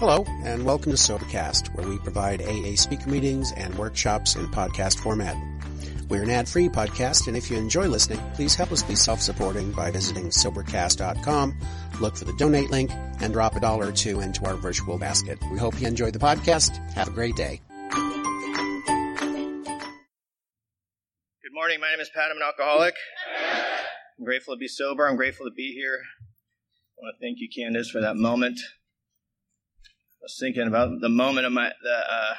[0.00, 4.98] Hello, and welcome to Sobercast, where we provide AA speaker meetings and workshops in podcast
[4.98, 5.36] format.
[6.08, 9.90] We're an ad-free podcast, and if you enjoy listening, please help us be self-supporting by
[9.90, 11.54] visiting Sobercast.com,
[12.00, 12.90] look for the donate link,
[13.20, 15.38] and drop a dollar or two into our virtual basket.
[15.52, 16.78] We hope you enjoy the podcast.
[16.94, 17.60] Have a great day.
[21.42, 21.78] Good morning.
[21.78, 22.30] My name is Pat.
[22.30, 22.94] I'm an alcoholic.
[24.18, 25.06] I'm grateful to be sober.
[25.06, 26.00] I'm grateful to be here.
[26.00, 28.58] I want to thank you, Candace, for that moment.
[30.20, 32.34] I was thinking about the moment of my the uh,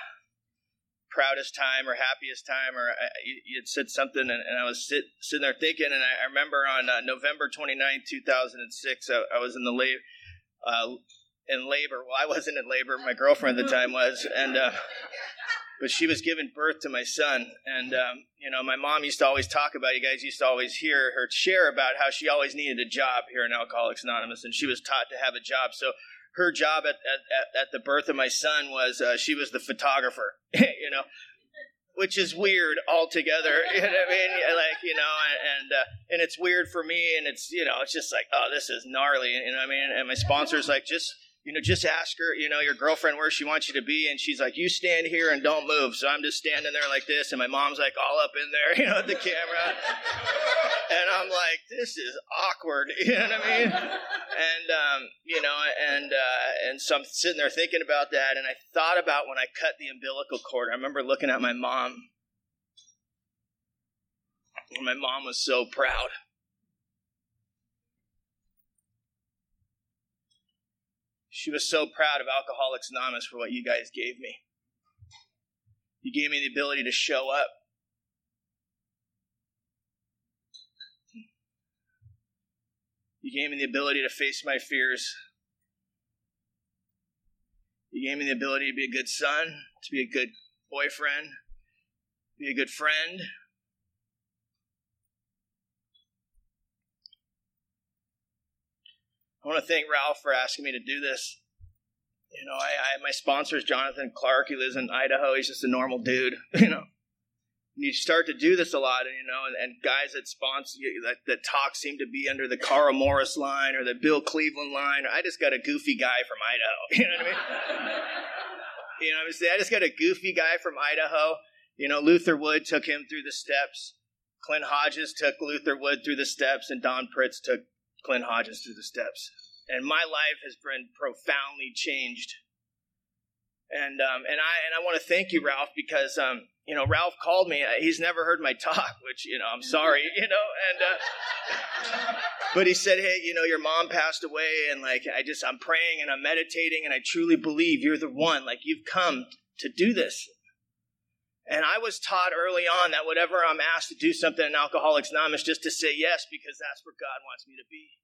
[1.10, 4.88] proudest time or happiest time, or I, you, you, said something, and, and I was
[4.88, 9.40] sit, sitting there thinking, and I, I remember on uh, November 29, 2006, I, I
[9.40, 10.00] was in the labor,
[10.66, 10.94] uh,
[11.50, 12.06] in labor.
[12.06, 14.72] Well, I wasn't in labor; my girlfriend at the time was, and uh,
[15.82, 19.18] but she was giving birth to my son, and um, you know, my mom used
[19.20, 19.96] to always talk about.
[19.96, 23.26] You guys used to always hear her share about how she always needed a job
[23.34, 25.74] here in Alcoholics Anonymous, and she was taught to have a job.
[25.74, 25.94] So
[26.36, 29.60] her job at, at, at the birth of my son was uh, she was the
[29.60, 31.04] photographer, you know,
[31.96, 33.60] which is weird altogether.
[33.76, 34.30] You know I mean?
[34.56, 35.14] Like, you know,
[35.60, 37.18] and, uh, and it's weird for me.
[37.18, 39.32] And it's, you know, it's just like, oh, this is gnarly.
[39.34, 39.90] You know what I mean?
[39.98, 43.32] And my sponsor's like, just, you know, just ask her, you know, your girlfriend where
[43.32, 44.08] she wants you to be.
[44.10, 45.96] And she's like, you stand here and don't move.
[45.96, 47.32] So I'm just standing there like this.
[47.32, 49.74] And my mom's like all up in there, you know, at the camera.
[50.92, 52.18] and I'm like, this is
[52.50, 52.92] awkward.
[53.02, 53.68] You know what I mean?
[53.68, 55.56] And, um, you know,
[55.90, 58.38] and, uh, and so I'm sitting there thinking about that.
[58.38, 60.70] And I thought about when I cut the umbilical cord.
[60.72, 61.98] I remember looking at my mom.
[64.76, 66.10] And my mom was so proud.
[71.42, 74.36] She was so proud of Alcoholics Anonymous for what you guys gave me.
[76.04, 77.48] You gave me the ability to show up.
[83.22, 85.12] You gave me the ability to face my fears.
[87.90, 89.48] You gave me the ability to be a good son,
[89.84, 90.30] to be a good
[90.70, 91.26] boyfriend,
[92.38, 93.20] be a good friend,
[99.44, 101.42] I want to thank Ralph for asking me to do this.
[102.32, 104.48] You know, I, I my sponsor is Jonathan Clark.
[104.48, 105.36] He lives in Idaho.
[105.36, 106.36] He's just a normal dude.
[106.54, 106.84] You know,
[107.76, 110.28] and you start to do this a lot, and you know, and, and guys that
[110.28, 114.22] sponsor that, that talk seem to be under the Carl Morris line or the Bill
[114.22, 115.04] Cleveland line.
[115.12, 116.82] I just got a goofy guy from Idaho.
[116.92, 118.02] You know what I mean?
[119.02, 121.36] you know, I'm saying I just got a goofy guy from Idaho.
[121.78, 123.96] You know, Luther Wood took him through the steps.
[124.44, 127.62] Clint Hodges took Luther Wood through the steps, and Don Pritz took
[128.04, 129.30] Clint Hodges through the steps.
[129.70, 132.34] And my life has been profoundly changed.
[133.72, 136.86] And um, and I and I want to thank you, Ralph, because um, you know
[136.86, 137.64] Ralph called me.
[137.80, 140.48] He's never heard my talk, which you know I'm sorry, you know.
[140.70, 142.14] And uh,
[142.54, 145.58] but he said, hey, you know, your mom passed away, and like I just I'm
[145.58, 148.46] praying and I'm meditating, and I truly believe you're the one.
[148.46, 149.26] Like you've come
[149.60, 150.28] to do this.
[151.52, 155.12] And I was taught early on that whatever I'm asked to do something in Alcoholics
[155.12, 158.00] Anonymous, just to say yes because that's where God wants me to be.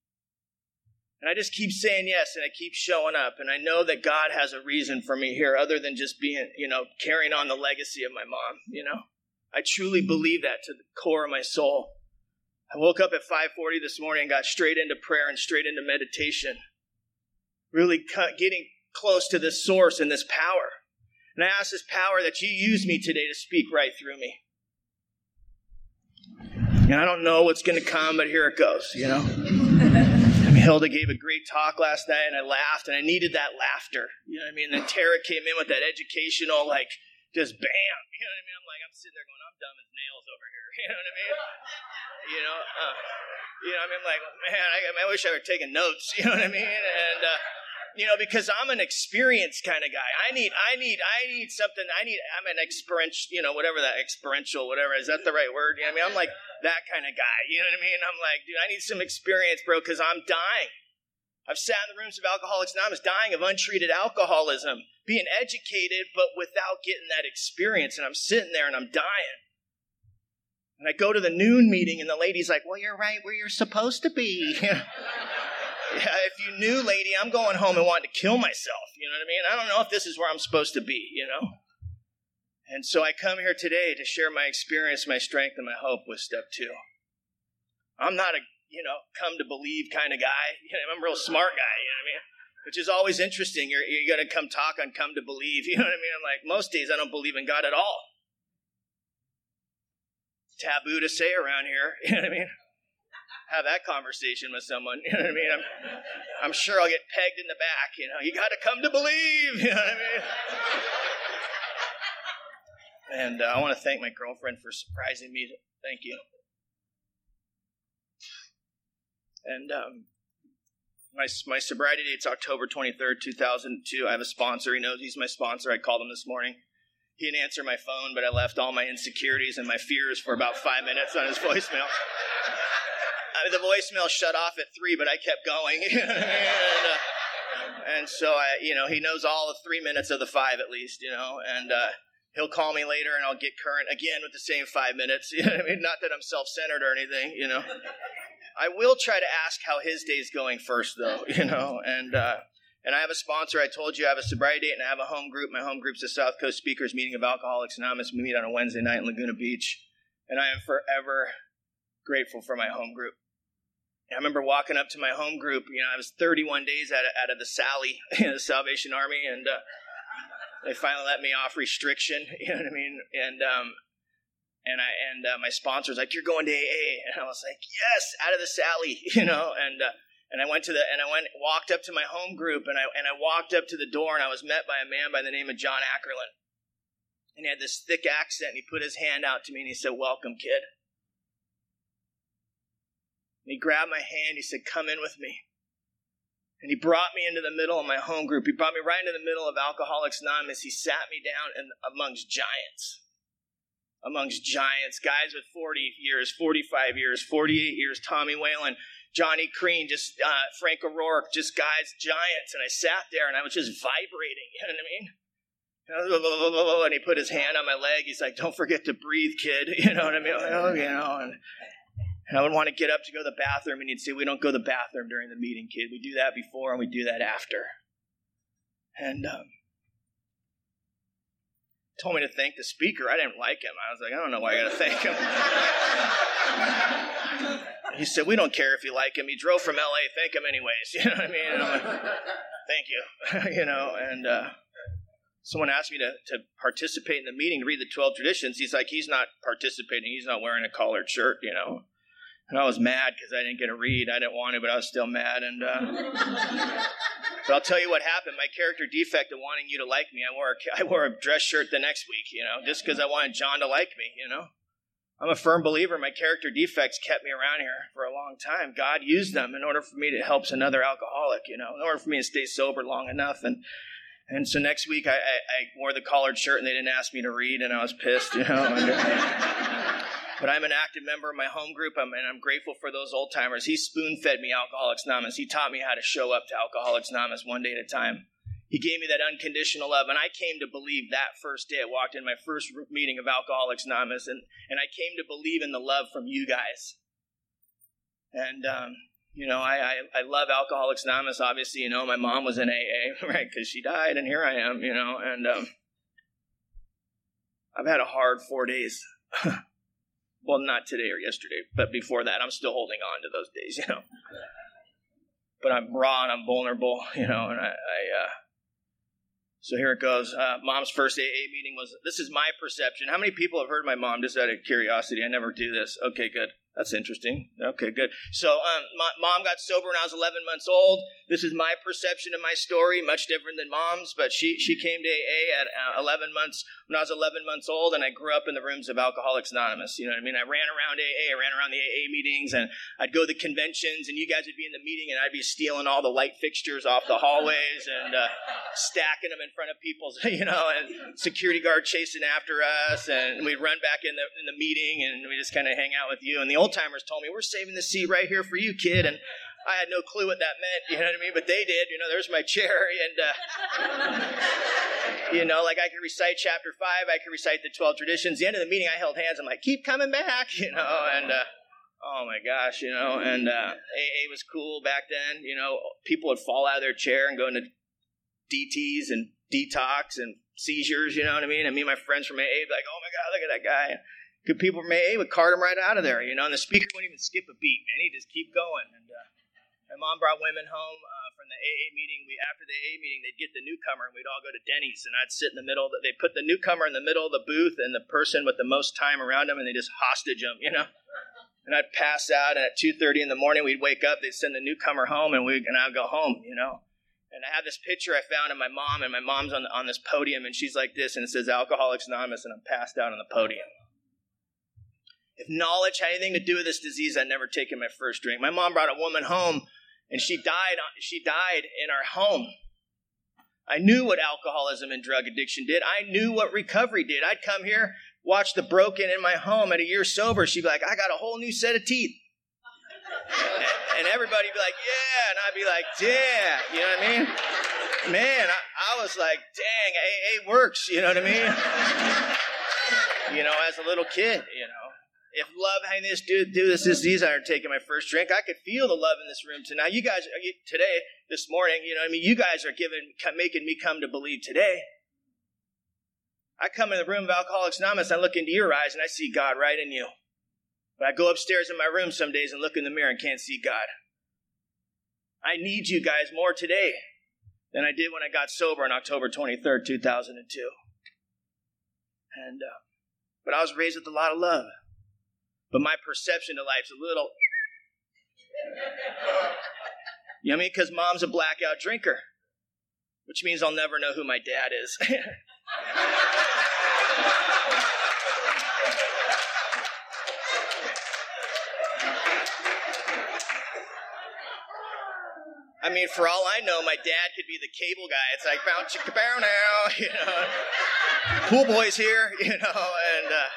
[1.22, 3.36] And I just keep saying yes and I keep showing up.
[3.40, 6.52] And I know that God has a reason for me here other than just being,
[6.58, 9.08] you know, carrying on the legacy of my mom, you know.
[9.56, 11.94] I truly believe that to the core of my soul.
[12.70, 15.82] I woke up at 5:40 this morning and got straight into prayer and straight into
[15.82, 16.60] meditation.
[17.72, 18.04] Really
[18.38, 20.77] getting close to this source and this power.
[21.38, 24.42] And I ask this power that you use me today to speak right through me.
[26.90, 29.22] And I don't know what's going to come, but here it goes, you know?
[29.22, 33.38] I mean, Hilda gave a great talk last night, and I laughed, and I needed
[33.38, 34.10] that laughter.
[34.26, 34.74] You know what I mean?
[34.74, 36.90] And then Tara came in with that educational, like,
[37.38, 38.00] just bam.
[38.18, 38.58] You know what I mean?
[38.58, 40.68] I'm like, I'm sitting there going, I'm dumb as nails over here.
[40.78, 41.36] You know what I mean?
[42.28, 42.96] You know, uh,
[43.66, 46.14] you know, I mean, I'm like, man, I, I wish I were taking notes.
[46.18, 46.66] You know what I mean?
[46.66, 47.40] And, uh,
[47.98, 50.06] you know, because I'm an experienced kind of guy.
[50.22, 51.84] I need, I need, I need something.
[51.90, 55.50] I need, I'm an experiential, you know, whatever that experiential, whatever is that the right
[55.50, 55.82] word?
[55.82, 56.10] You know what I mean?
[56.14, 56.30] I'm like
[56.62, 57.40] that kind of guy.
[57.50, 58.00] You know what I mean?
[58.06, 60.72] I'm like, dude, I need some experience, bro, because I'm dying.
[61.50, 66.38] I've sat in the rooms of Alcoholics Anonymous, dying of untreated alcoholism, being educated, but
[66.38, 67.98] without getting that experience.
[67.98, 69.42] And I'm sitting there and I'm dying.
[70.78, 73.34] And I go to the noon meeting, and the lady's like, "Well, you're right where
[73.34, 74.60] you're supposed to be."
[75.96, 78.88] if you knew, lady, I'm going home and wanting to kill myself.
[78.98, 79.44] You know what I mean?
[79.52, 81.48] I don't know if this is where I'm supposed to be, you know?
[82.70, 86.02] And so I come here today to share my experience, my strength, and my hope
[86.08, 86.72] with step two.
[88.00, 90.60] I'm not a, you know, come to believe kind of guy.
[90.92, 92.26] I'm a real smart guy, you know what I mean?
[92.68, 93.72] Which is always interesting.
[93.72, 95.64] You're, you're going to come talk on come to believe.
[95.72, 96.16] You know what I mean?
[96.16, 98.04] I'm like, most days I don't believe in God at all.
[100.60, 101.96] Taboo to say around here.
[102.04, 102.50] You know what I mean?
[103.48, 105.00] Have that conversation with someone.
[105.06, 105.52] You know what I mean?
[105.54, 105.64] I'm,
[106.44, 107.98] I'm sure I'll get pegged in the back.
[107.98, 109.64] You know, you got to come to believe.
[109.64, 110.24] You know what I mean?
[113.10, 115.48] And uh, I want to thank my girlfriend for surprising me.
[115.82, 116.20] Thank you.
[119.46, 120.06] And um,
[121.16, 124.06] my my sobriety date's October 23rd, 2002.
[124.08, 124.74] I have a sponsor.
[124.76, 125.72] He knows he's my sponsor.
[125.72, 126.56] I called him this morning.
[127.16, 130.34] He didn't answer my phone, but I left all my insecurities and my fears for
[130.34, 131.88] about five minutes on his voicemail.
[133.52, 135.84] The voicemail shut off at three, but I kept going.
[135.92, 136.98] and, uh,
[137.98, 140.70] and, so I, you know, he knows all the three minutes of the five at
[140.70, 141.90] least, you know, and uh,
[142.34, 145.32] he'll call me later and I'll get current again with the same five minutes.
[145.38, 145.82] You know I mean?
[145.82, 147.64] Not that I'm self-centered or anything, you know.
[148.60, 152.38] I will try to ask how his day's going first, though, you know, and uh,
[152.88, 153.60] and I have a sponsor.
[153.60, 155.52] I told you I have a sobriety date and I have a home group.
[155.52, 158.14] My home group's the South Coast Speakers Meeting of Alcoholics Anonymous.
[158.14, 159.78] We meet on a Wednesday night in Laguna Beach,
[160.30, 161.28] and I am forever
[162.06, 163.14] grateful for my home group.
[164.12, 165.66] I remember walking up to my home group.
[165.70, 169.24] You know, I was 31 days out of, out of the Sally, the Salvation Army,
[169.28, 169.60] and uh,
[170.64, 172.26] they finally let me off restriction.
[172.40, 173.00] You know what I mean?
[173.14, 173.74] And um,
[174.66, 177.44] and I and uh, my sponsor was like, "You're going to AA," and I was
[177.44, 179.52] like, "Yes, out of the Sally," you know.
[179.56, 179.96] And uh,
[180.32, 182.78] and I went to the and I went walked up to my home group, and
[182.80, 185.12] I and I walked up to the door, and I was met by a man
[185.12, 186.36] by the name of John Ackerland,
[187.36, 189.72] and he had this thick accent, and he put his hand out to me, and
[189.72, 190.64] he said, "Welcome, kid."
[193.48, 194.36] And he grabbed my hand.
[194.36, 195.48] He said, "Come in with me."
[196.62, 198.46] And he brought me into the middle of my home group.
[198.46, 200.62] He brought me right into the middle of Alcoholics Anonymous.
[200.62, 203.08] He sat me down and amongst giants
[204.06, 208.78] amongst giants, guys with 40 years, 45 years, 48 years, Tommy Whalen,
[209.16, 212.54] Johnny Crean, just uh, Frank O'Rourke, just guys, giants.
[212.54, 215.10] And I sat there and I was just vibrating, you know what I mean?
[216.86, 218.04] And he put his hand on my leg.
[218.06, 220.34] He's like, "Don't forget to breathe, kid." You know what I mean?
[220.36, 221.20] Oh, you know.
[221.22, 221.34] And,
[222.30, 224.12] and I would want to get up to go to the bathroom, and he'd say,
[224.12, 225.90] "We don't go to the bathroom during the meeting, kid.
[225.92, 227.66] We do that before, and we do that after."
[229.00, 229.46] And um,
[232.02, 233.10] told me to thank the speaker.
[233.10, 233.74] I didn't like him.
[233.78, 235.16] I was like, I don't know why I got to thank him.
[237.98, 239.28] he said, We don't care if you like him.
[239.28, 240.08] He drove from LA.
[240.16, 240.94] Thank him anyways.
[240.94, 241.54] You know what I mean?
[241.54, 242.02] And I'm like,
[242.68, 243.02] Thank you.
[243.60, 244.50] you know, and uh,
[245.42, 248.58] someone asked me to, to participate in the meeting to read the 12 traditions.
[248.58, 250.12] He's like, He's not participating.
[250.12, 251.84] He's not wearing a collared shirt, you know.
[252.50, 254.08] And I was mad because I didn't get a read.
[254.10, 255.44] I didn't want to, but I was still mad.
[255.44, 256.84] And uh,
[257.48, 258.36] but I'll tell you what happened.
[258.38, 261.20] My character defect of wanting you to like me, I wore a, I wore a
[261.20, 264.16] dress shirt the next week, you know, just because I wanted John to like me,
[264.16, 264.48] you know.
[265.20, 268.74] I'm a firm believer my character defects kept me around here for a long time.
[268.78, 271.98] God used them in order for me to help another alcoholic, you know, in order
[271.98, 273.44] for me to stay sober long enough.
[273.44, 273.64] And
[274.30, 277.14] and so next week I, I, I wore the collared shirt and they didn't ask
[277.14, 279.84] me to read and I was pissed, you know.
[280.40, 283.12] But I'm an active member of my home group, I'm, and I'm grateful for those
[283.12, 283.66] old timers.
[283.66, 285.36] He spoon fed me Alcoholics Anonymous.
[285.36, 288.28] He taught me how to show up to Alcoholics Anonymous one day at a time.
[288.70, 291.82] He gave me that unconditional love, and I came to believe that first day.
[291.82, 295.64] I walked in my first meeting of Alcoholics Anonymous, and, and I came to believe
[295.64, 296.98] in the love from you guys.
[298.34, 298.94] And, um,
[299.34, 301.40] you know, I, I, I love Alcoholics Anonymous.
[301.40, 303.48] Obviously, you know, my mom was in AA, right?
[303.50, 305.68] Because she died, and here I am, you know, and um,
[307.76, 309.02] I've had a hard four days.
[310.48, 313.78] well, not today or yesterday, but before that, I'm still holding on to those days,
[313.82, 314.02] you know.
[315.62, 318.30] But I'm raw and I'm vulnerable, you know, and I, I uh,
[319.60, 320.34] so here it goes.
[320.34, 321.94] Uh, mom's first AA meeting was.
[322.06, 323.10] This is my perception.
[323.10, 324.22] How many people have heard my mom?
[324.22, 325.98] Just out of curiosity, I never do this.
[326.02, 326.50] Okay, good.
[326.78, 327.50] That's interesting.
[327.58, 328.14] Okay, good.
[328.32, 331.02] So, um, my, mom got sober when I was 11 months old.
[331.28, 334.14] This is my perception of my story, much different than mom's.
[334.14, 337.68] But she she came to AA at uh, 11 months when I was 11 months
[337.68, 339.98] old, and I grew up in the rooms of Alcoholics Anonymous.
[339.98, 340.38] You know what I mean?
[340.38, 342.70] I ran around AA, I ran around the AA meetings, and
[343.02, 345.34] I'd go to the conventions, and you guys would be in the meeting, and I'd
[345.34, 348.30] be stealing all the light fixtures off the hallways and uh,
[348.78, 353.42] stacking them in front of people's, you know, and security guard chasing after us, and
[353.44, 356.08] we'd run back in the in the meeting, and we just kind of hang out
[356.08, 356.40] with you.
[356.40, 359.06] And the old timers told me, We're saving the seat right here for you, kid.
[359.06, 359.18] And
[359.68, 361.32] I had no clue what that meant, you know what I mean?
[361.34, 362.88] But they did, you know, there's my chair.
[363.08, 364.24] And, uh,
[365.36, 368.40] you know, like I could recite chapter five, I could recite the 12 traditions.
[368.40, 369.40] The end of the meeting, I held hands.
[369.40, 371.48] I'm like, Keep coming back, you know, and, uh,
[371.98, 375.42] Oh my gosh, you know, and uh, AA was cool back then.
[375.42, 377.62] You know, people would fall out of their chair and go into
[378.54, 381.16] DTs and detox and seizures.
[381.16, 381.66] You know what I mean?
[381.66, 383.98] And me and my friends from AA, like, oh my god, look at that guy
[384.48, 386.48] good people from AA would cart him right out of there, you know.
[386.48, 388.00] And the speaker wouldn't even skip a beat, man.
[388.00, 388.88] He'd just keep going.
[388.96, 389.28] And uh,
[389.92, 392.24] my mom brought women home uh, from the AA meeting.
[392.24, 395.04] We after the AA meeting, they'd get the newcomer, and we'd all go to Denny's,
[395.04, 395.92] and I'd sit in the middle.
[395.92, 398.68] They put the newcomer in the middle of the booth, and the person with the
[398.68, 400.88] most time around them, and they just hostage them, you know.
[401.68, 404.56] and I'd pass out, and at 2.30 in the morning, we'd wake up, they'd send
[404.56, 406.88] the newcomer home, and, we, and I'd go home, you know.
[407.32, 409.72] And I have this picture I found of my mom, and my mom's on, the,
[409.76, 412.98] on this podium, and she's like this, and it says Alcoholics Anonymous, and I'm passed
[412.98, 413.68] out on the podium.
[415.38, 418.42] If knowledge had anything to do with this disease, I'd never taken my first drink.
[418.42, 419.62] My mom brought a woman home,
[420.10, 422.48] and she died, she died in our home.
[423.70, 425.84] I knew what alcoholism and drug addiction did.
[425.84, 427.22] I knew what recovery did.
[427.24, 430.48] I'd come here, watch the broken in my home at a year sober.
[430.48, 432.16] She'd be like, I got a whole new set of teeth.
[433.98, 435.30] and everybody'd be like, yeah.
[435.30, 436.60] And I'd be like, yeah.
[436.74, 437.28] You know what I mean?
[438.14, 440.88] Man, I, I was like, dang, AA works.
[440.90, 441.54] You know what I mean?
[443.38, 444.87] you know, as a little kid, you know
[445.38, 448.42] if love had this do, do this disease I are taking my first drink, I
[448.42, 449.94] could feel the love in this room tonight.
[449.94, 450.26] You guys,
[450.66, 454.08] today, this morning, you know, I mean, you guys are giving, making me come to
[454.08, 454.82] believe today.
[456.60, 459.06] I come in the room of Alcoholics Anonymous, I look into your eyes, and I
[459.06, 460.08] see God right in you.
[460.98, 463.22] But I go upstairs in my room some days and look in the mirror and
[463.22, 463.86] can't see God.
[465.46, 466.94] I need you guys more today
[467.74, 470.70] than I did when I got sober on October 23rd, 2002.
[472.36, 472.82] And, uh,
[473.46, 474.66] but I was raised with a lot of love.
[475.72, 477.30] But my perception of life's a little.
[480.44, 480.72] You know what I mean?
[480.74, 482.20] Because mom's a blackout drinker,
[483.26, 484.98] which means I'll never know who my dad is.
[495.84, 498.16] I mean, for all I know, my dad could be the cable guy.
[498.36, 500.48] It's like, bounce chicka bow now, you know.
[501.48, 503.50] Pool boy's here, you know, and, uh,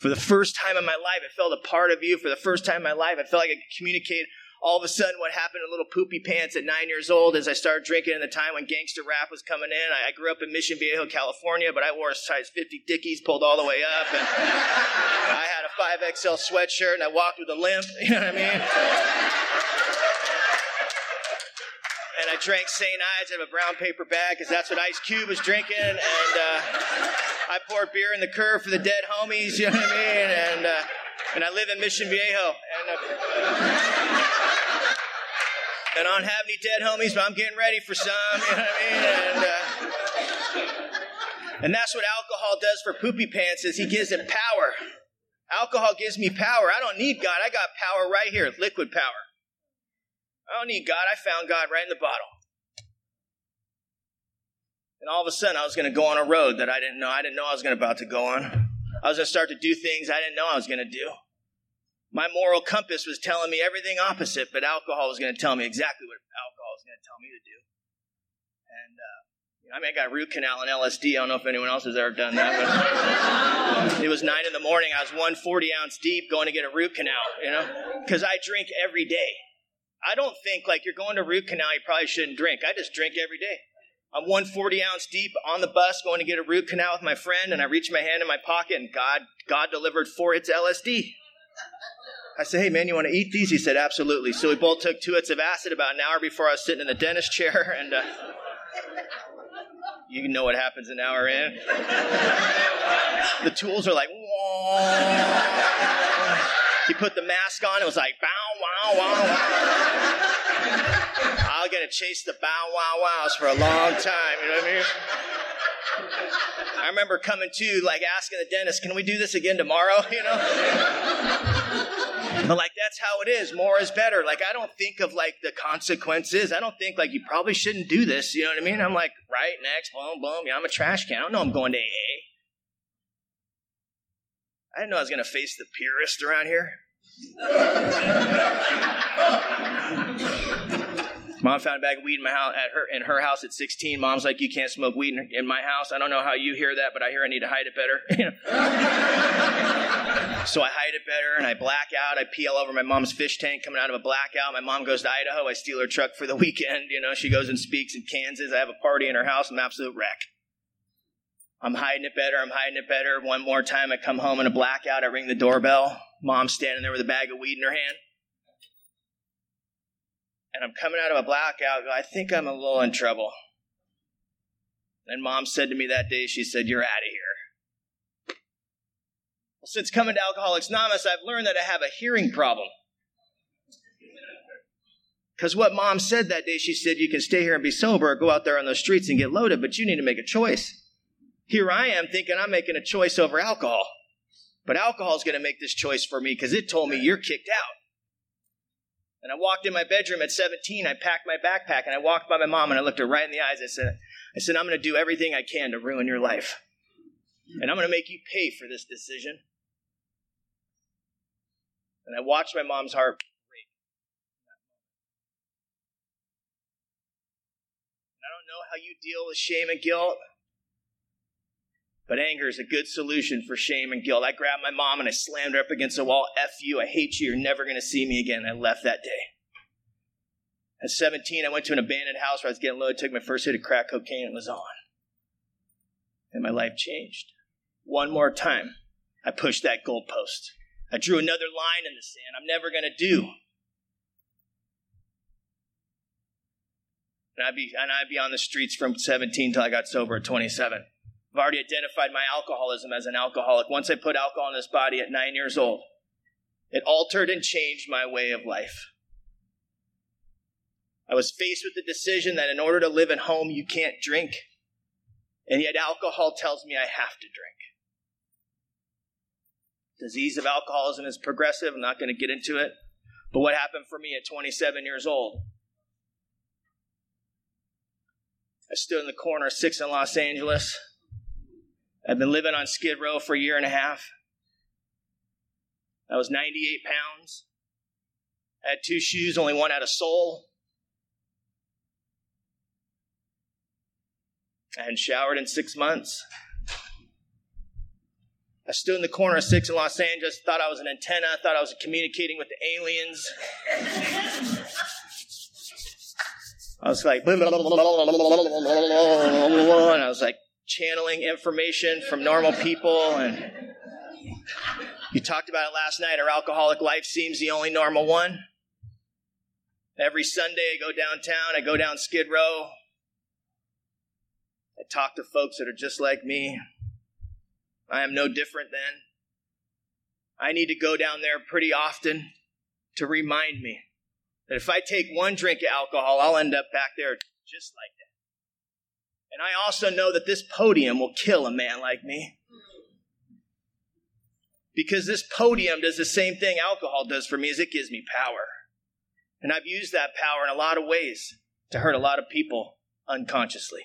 [0.00, 2.16] For the first time in my life, I felt a part of you.
[2.16, 4.24] For the first time in my life, I felt like I could communicate
[4.62, 7.46] all of a sudden what happened to little poopy pants at nine years old as
[7.46, 9.88] I started drinking in the time when gangster rap was coming in.
[9.92, 13.42] I, grew up in Mission Viejo, California, but I wore a size 50 Dickies pulled
[13.42, 14.08] all the way up.
[14.12, 17.84] And I had a 5XL sweatshirt and I walked with a limp.
[18.00, 18.60] You know what I mean?
[22.20, 23.00] and I drank St.
[23.20, 25.76] Ides out of a brown paper bag because that's what Ice Cube was drinking.
[25.76, 26.60] And uh,
[27.50, 30.30] I pour beer in the curve for the dead homies, you know what I mean?
[30.30, 30.82] And, uh,
[31.34, 32.54] and I live in Mission Viejo.
[32.54, 32.96] And, uh,
[35.98, 38.62] and I don't have any dead homies, but I'm getting ready for some, you know
[38.62, 39.02] what I mean?
[39.02, 39.60] And, uh,
[41.64, 44.72] and that's what alcohol does for poopy pants is he gives it power.
[45.50, 46.70] Alcohol gives me power.
[46.70, 47.38] I don't need God.
[47.44, 49.26] I got power right here, liquid power.
[50.48, 51.02] I don't need God.
[51.10, 52.30] I found God right in the bottle.
[55.10, 57.00] All of a sudden, I was going to go on a road that I didn't
[57.00, 57.08] know.
[57.08, 58.70] I didn't know I was going to about to go on.
[59.02, 60.88] I was going to start to do things I didn't know I was going to
[60.88, 61.10] do.
[62.12, 65.66] My moral compass was telling me everything opposite, but alcohol was going to tell me
[65.66, 67.58] exactly what alcohol was going to tell me to do.
[68.70, 71.18] And uh, I mean, I got root canal and LSD.
[71.18, 74.52] I don't know if anyone else has ever done that, but it was nine in
[74.52, 74.90] the morning.
[74.94, 77.66] I was one forty ounce deep going to get a root canal, you know,
[78.06, 79.34] because I drink every day.
[80.02, 82.62] I don't think like you're going to root canal, you probably shouldn't drink.
[82.66, 83.58] I just drink every day.
[84.12, 87.14] I'm 140 ounce deep on the bus going to get a root canal with my
[87.14, 90.50] friend, and I reach my hand in my pocket, and God, God delivered four hits
[90.50, 91.14] LSD.
[92.38, 94.80] I said, "Hey man, you want to eat these?" He said, "Absolutely." So we both
[94.80, 97.30] took two hits of acid about an hour before I was sitting in the dentist
[97.30, 98.02] chair, and uh,
[100.08, 101.56] you know what happens an hour in.
[103.44, 104.80] the tools are like, Whoa.
[106.88, 107.80] he put the mask on.
[107.82, 108.28] It was like, bow,
[108.60, 110.09] wow, wow, wow.
[111.90, 114.36] Chase the bow wow wows for a long time.
[114.42, 114.84] You know what I mean?
[116.82, 120.22] I remember coming to, like asking the dentist, "Can we do this again tomorrow?" You
[120.22, 120.36] know.
[122.46, 123.52] But like that's how it is.
[123.54, 124.22] More is better.
[124.24, 126.52] Like I don't think of like the consequences.
[126.52, 128.34] I don't think like you probably shouldn't do this.
[128.34, 128.80] You know what I mean?
[128.80, 130.46] I'm like, right, next, boom, boom.
[130.46, 131.18] Yeah, I'm a trash can.
[131.18, 131.82] I don't know I'm going to AA.
[134.76, 136.70] I didn't know I was going to face the purist around here.
[141.42, 143.52] Mom found a bag of weed in my house at her in her house at
[143.52, 144.00] 16.
[144.00, 146.54] Mom's like, "You can't smoke weed in, in my house." I don't know how you
[146.54, 148.00] hear that, but I hear I need to hide it better.
[150.46, 152.18] so I hide it better, and I black out.
[152.18, 154.52] I pee all over my mom's fish tank coming out of a blackout.
[154.52, 155.48] My mom goes to Idaho.
[155.48, 156.90] I steal her truck for the weekend.
[156.90, 158.52] You know, she goes and speaks in Kansas.
[158.52, 159.50] I have a party in her house.
[159.50, 160.18] I'm an absolute wreck.
[161.62, 162.36] I'm hiding it better.
[162.40, 163.20] I'm hiding it better.
[163.20, 165.04] One more time, I come home in a blackout.
[165.04, 166.00] I ring the doorbell.
[166.22, 167.96] Mom's standing there with a bag of weed in her hand
[170.54, 171.88] and I'm coming out of a blackout.
[171.92, 173.30] I think I'm a little in trouble.
[175.06, 178.36] And mom said to me that day, she said, You're out of here.
[179.60, 182.68] Well, since coming to Alcoholics Anonymous, I've learned that I have a hearing problem.
[185.36, 188.10] Because what mom said that day, she said, You can stay here and be sober
[188.10, 190.18] or go out there on those streets and get loaded, but you need to make
[190.18, 190.76] a choice.
[191.46, 193.86] Here I am thinking I'm making a choice over alcohol.
[194.66, 197.16] But alcohol is going to make this choice for me because it told me you're
[197.16, 197.79] kicked out.
[199.22, 200.86] And I walked in my bedroom at 17.
[200.86, 203.24] I packed my backpack and I walked by my mom and I looked her right
[203.24, 203.60] in the eyes.
[203.62, 203.98] I said,
[204.34, 206.60] I said, I'm going to do everything I can to ruin your life.
[207.60, 209.40] And I'm going to make you pay for this decision.
[212.06, 213.68] And I watched my mom's heart break.
[218.24, 220.16] I don't know how you deal with shame and guilt.
[222.10, 224.24] But anger is a good solution for shame and guilt.
[224.24, 226.26] I grabbed my mom and I slammed her up against the wall.
[226.36, 228.44] F you, I hate you, you're never going to see me again.
[228.44, 229.20] I left that day.
[230.82, 233.20] At 17, I went to an abandoned house where I was getting loaded, took my
[233.20, 234.58] first hit of crack cocaine, and was on.
[236.32, 237.26] And my life changed.
[237.84, 238.74] One more time,
[239.24, 240.50] I pushed that goalpost.
[240.92, 242.34] I drew another line in the sand.
[242.36, 243.28] I'm never going to do.
[247.36, 250.16] And I'd be and I'd be on the streets from 17 till I got sober
[250.16, 250.86] at 27.
[251.32, 253.68] I've already identified my alcoholism as an alcoholic.
[253.70, 255.82] Once I put alcohol in this body at nine years old,
[256.70, 258.90] it altered and changed my way of life.
[261.08, 263.96] I was faced with the decision that in order to live at home, you can't
[264.00, 264.32] drink.
[265.48, 267.58] And yet, alcohol tells me I have to drink.
[269.98, 271.74] Disease of alcoholism is progressive.
[271.74, 272.72] I'm not going to get into it.
[273.32, 275.42] But what happened for me at 27 years old?
[278.70, 280.78] I stood in the corner 6 in Los Angeles.
[282.08, 284.10] I've been living on Skid Row for a year and a half.
[286.10, 287.44] I was 98 pounds.
[288.64, 290.46] I had two shoes, only one had a sole.
[294.78, 296.24] I hadn't showered in six months.
[298.68, 301.26] I stood in the corner of six in Los Angeles, thought I was an antenna,
[301.42, 303.28] thought I was communicating with the aliens.
[306.82, 307.48] I was like, and I
[310.08, 310.36] was like,
[310.70, 313.52] channeling information from normal people and
[315.12, 316.20] you talked about it last night.
[316.20, 318.38] Our alcoholic life seems the only normal one.
[319.98, 322.68] Every Sunday, I go downtown, I go down Skid Row.
[324.78, 326.60] I talk to folks that are just like me.
[327.90, 329.02] I am no different then.
[330.38, 332.30] I need to go down there pretty often
[332.96, 333.80] to remind me
[334.48, 337.99] that if I take one drink of alcohol, I'll end up back there just like.
[339.32, 342.38] And I also know that this podium will kill a man like me.
[344.74, 348.04] Because this podium does the same thing alcohol does for me is it gives me
[348.16, 348.46] power.
[349.42, 351.38] And I've used that power in a lot of ways
[351.70, 353.82] to hurt a lot of people unconsciously,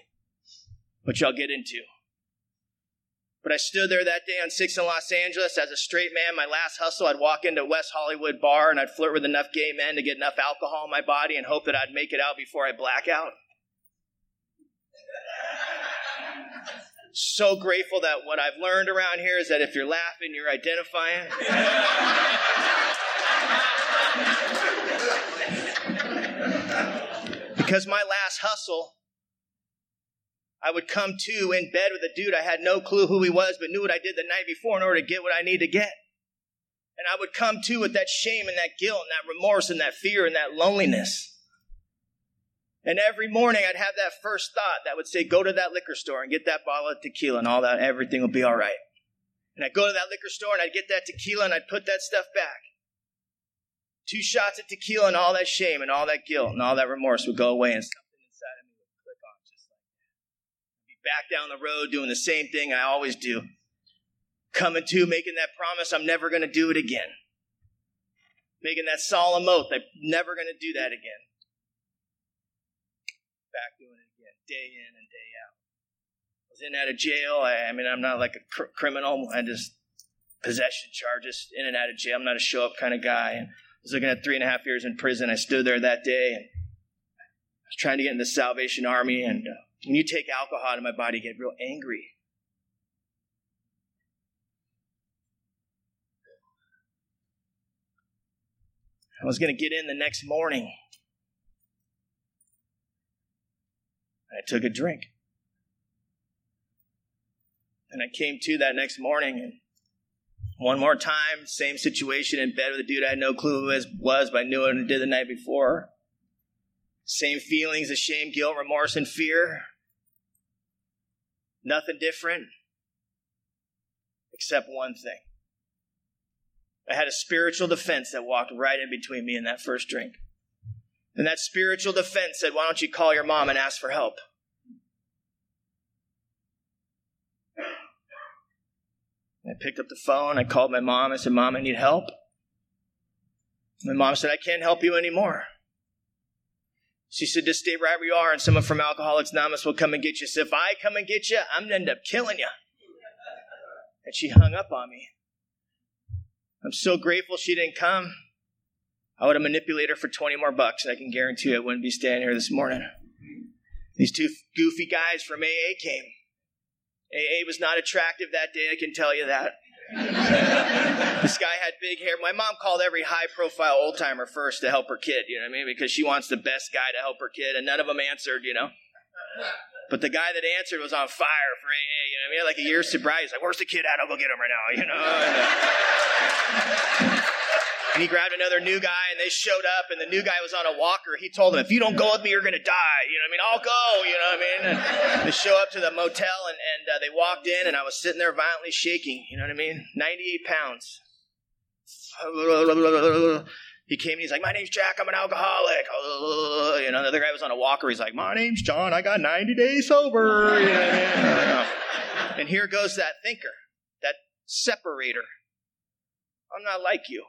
[1.04, 1.82] which I'll get into.
[3.44, 6.36] But I stood there that day on 6 in Los Angeles as a straight man.
[6.36, 9.48] My last hustle, I'd walk into a West Hollywood bar and I'd flirt with enough
[9.54, 12.20] gay men to get enough alcohol in my body and hope that I'd make it
[12.20, 13.34] out before I black out.
[17.14, 21.30] So grateful that what I've learned around here is that if you're laughing, you're identifying.
[27.66, 28.96] because my last hustle,
[30.62, 33.30] I would come to in bed with a dude I had no clue who he
[33.30, 35.42] was, but knew what I did the night before in order to get what I
[35.42, 35.92] need to get.
[36.98, 39.80] And I would come to with that shame and that guilt and that remorse and
[39.80, 41.35] that fear and that loneliness.
[42.86, 45.96] And every morning I'd have that first thought that would say, go to that liquor
[45.96, 48.78] store and get that bottle of tequila and all that, everything will be all right.
[49.56, 51.88] And I'd go to that liquor store and I'd get that tequila and I'd put
[51.88, 52.62] that stuff back.
[54.08, 56.88] Two shots of tequila and all that shame and all that guilt and all that
[56.88, 60.06] remorse would go away and something inside of me would click on just like that.
[60.78, 63.42] I'd be back down the road doing the same thing I always do.
[64.54, 67.10] Coming to, making that promise I'm never going to do it again.
[68.62, 71.26] Making that solemn oath I'm never going to do that again
[73.56, 75.56] back doing it again, day in and day out.
[75.56, 77.42] I was in and out of jail.
[77.42, 79.30] I, I mean, I'm not like a cr- criminal.
[79.34, 79.74] I just
[80.44, 82.16] possession charges, in and out of jail.
[82.18, 83.32] I'm not a show up kind of guy.
[83.32, 85.30] And I was looking at three and a half years in prison.
[85.30, 89.24] I stood there that day and I was trying to get in the Salvation Army.
[89.24, 92.12] And uh, when you take alcohol out of my body, get real angry.
[99.22, 100.72] I was going to get in the next morning.
[104.36, 105.04] I took a drink.
[107.92, 109.54] And I came to that next morning and
[110.58, 113.68] one more time, same situation in bed with a dude I had no clue who
[113.68, 115.90] was, was but I knew what I did the night before.
[117.04, 119.62] Same feelings of shame, guilt, remorse, and fear.
[121.64, 122.46] Nothing different
[124.34, 125.20] except one thing.
[126.90, 130.14] I had a spiritual defense that walked right in between me and that first drink.
[131.16, 134.16] And that spiritual defense said, Why don't you call your mom and ask for help?
[139.48, 140.38] I picked up the phone.
[140.38, 141.12] I called my mom.
[141.12, 142.06] I said, Mom, I need help.
[143.84, 145.44] My mom said, I can't help you anymore.
[147.10, 149.94] She said, just stay right where you are, and someone from Alcoholics Anonymous will come
[149.94, 150.28] and get you.
[150.28, 152.48] So if I come and get you, I'm going to end up killing you.
[154.06, 155.10] And she hung up on me.
[156.64, 158.14] I'm so grateful she didn't come.
[159.20, 161.60] I would have manipulated her for 20 more bucks, and I can guarantee you I
[161.60, 162.82] wouldn't be standing here this morning.
[163.96, 164.28] These two
[164.58, 166.04] goofy guys from AA came.
[167.14, 169.54] AA was not attractive that day, I can tell you that.
[171.22, 172.16] this guy had big hair.
[172.20, 175.44] My mom called every high profile old timer first to help her kid, you know
[175.46, 175.68] what I mean?
[175.68, 178.42] Because she wants the best guy to help her kid, and none of them answered,
[178.44, 178.70] you know?
[179.90, 182.46] But the guy that answered was on fire for AA, you know what I mean?
[182.46, 183.26] Like a year's sobriety.
[183.26, 184.00] He's like, where's the kid at?
[184.02, 184.98] I'll go get him right now, you know?
[187.96, 190.54] And, he grabbed another new guy, and they showed up, and the new guy was
[190.54, 191.18] on a walker.
[191.18, 193.02] He told them, if you don't go with me, you're to die.
[193.10, 193.44] You know what I mean?
[193.48, 195.20] I'll go, you know what I mean?
[195.20, 197.84] And they show up to the motel, and, and uh, they walked in, and I
[197.84, 199.26] was sitting there violently shaking.
[199.32, 199.86] You know what I mean?
[199.96, 201.02] 98 pounds.
[203.88, 205.86] He came and he's like, My name's Jack, I'm an alcoholic.
[206.84, 207.88] You know, the other guy was on a walker.
[207.90, 210.60] He's like, My name's John, I got 90 days sober.
[210.60, 211.68] You know I
[212.32, 212.40] mean?
[212.40, 213.54] And here goes that thinker,
[214.02, 215.24] that separator.
[216.56, 217.26] I'm not like you.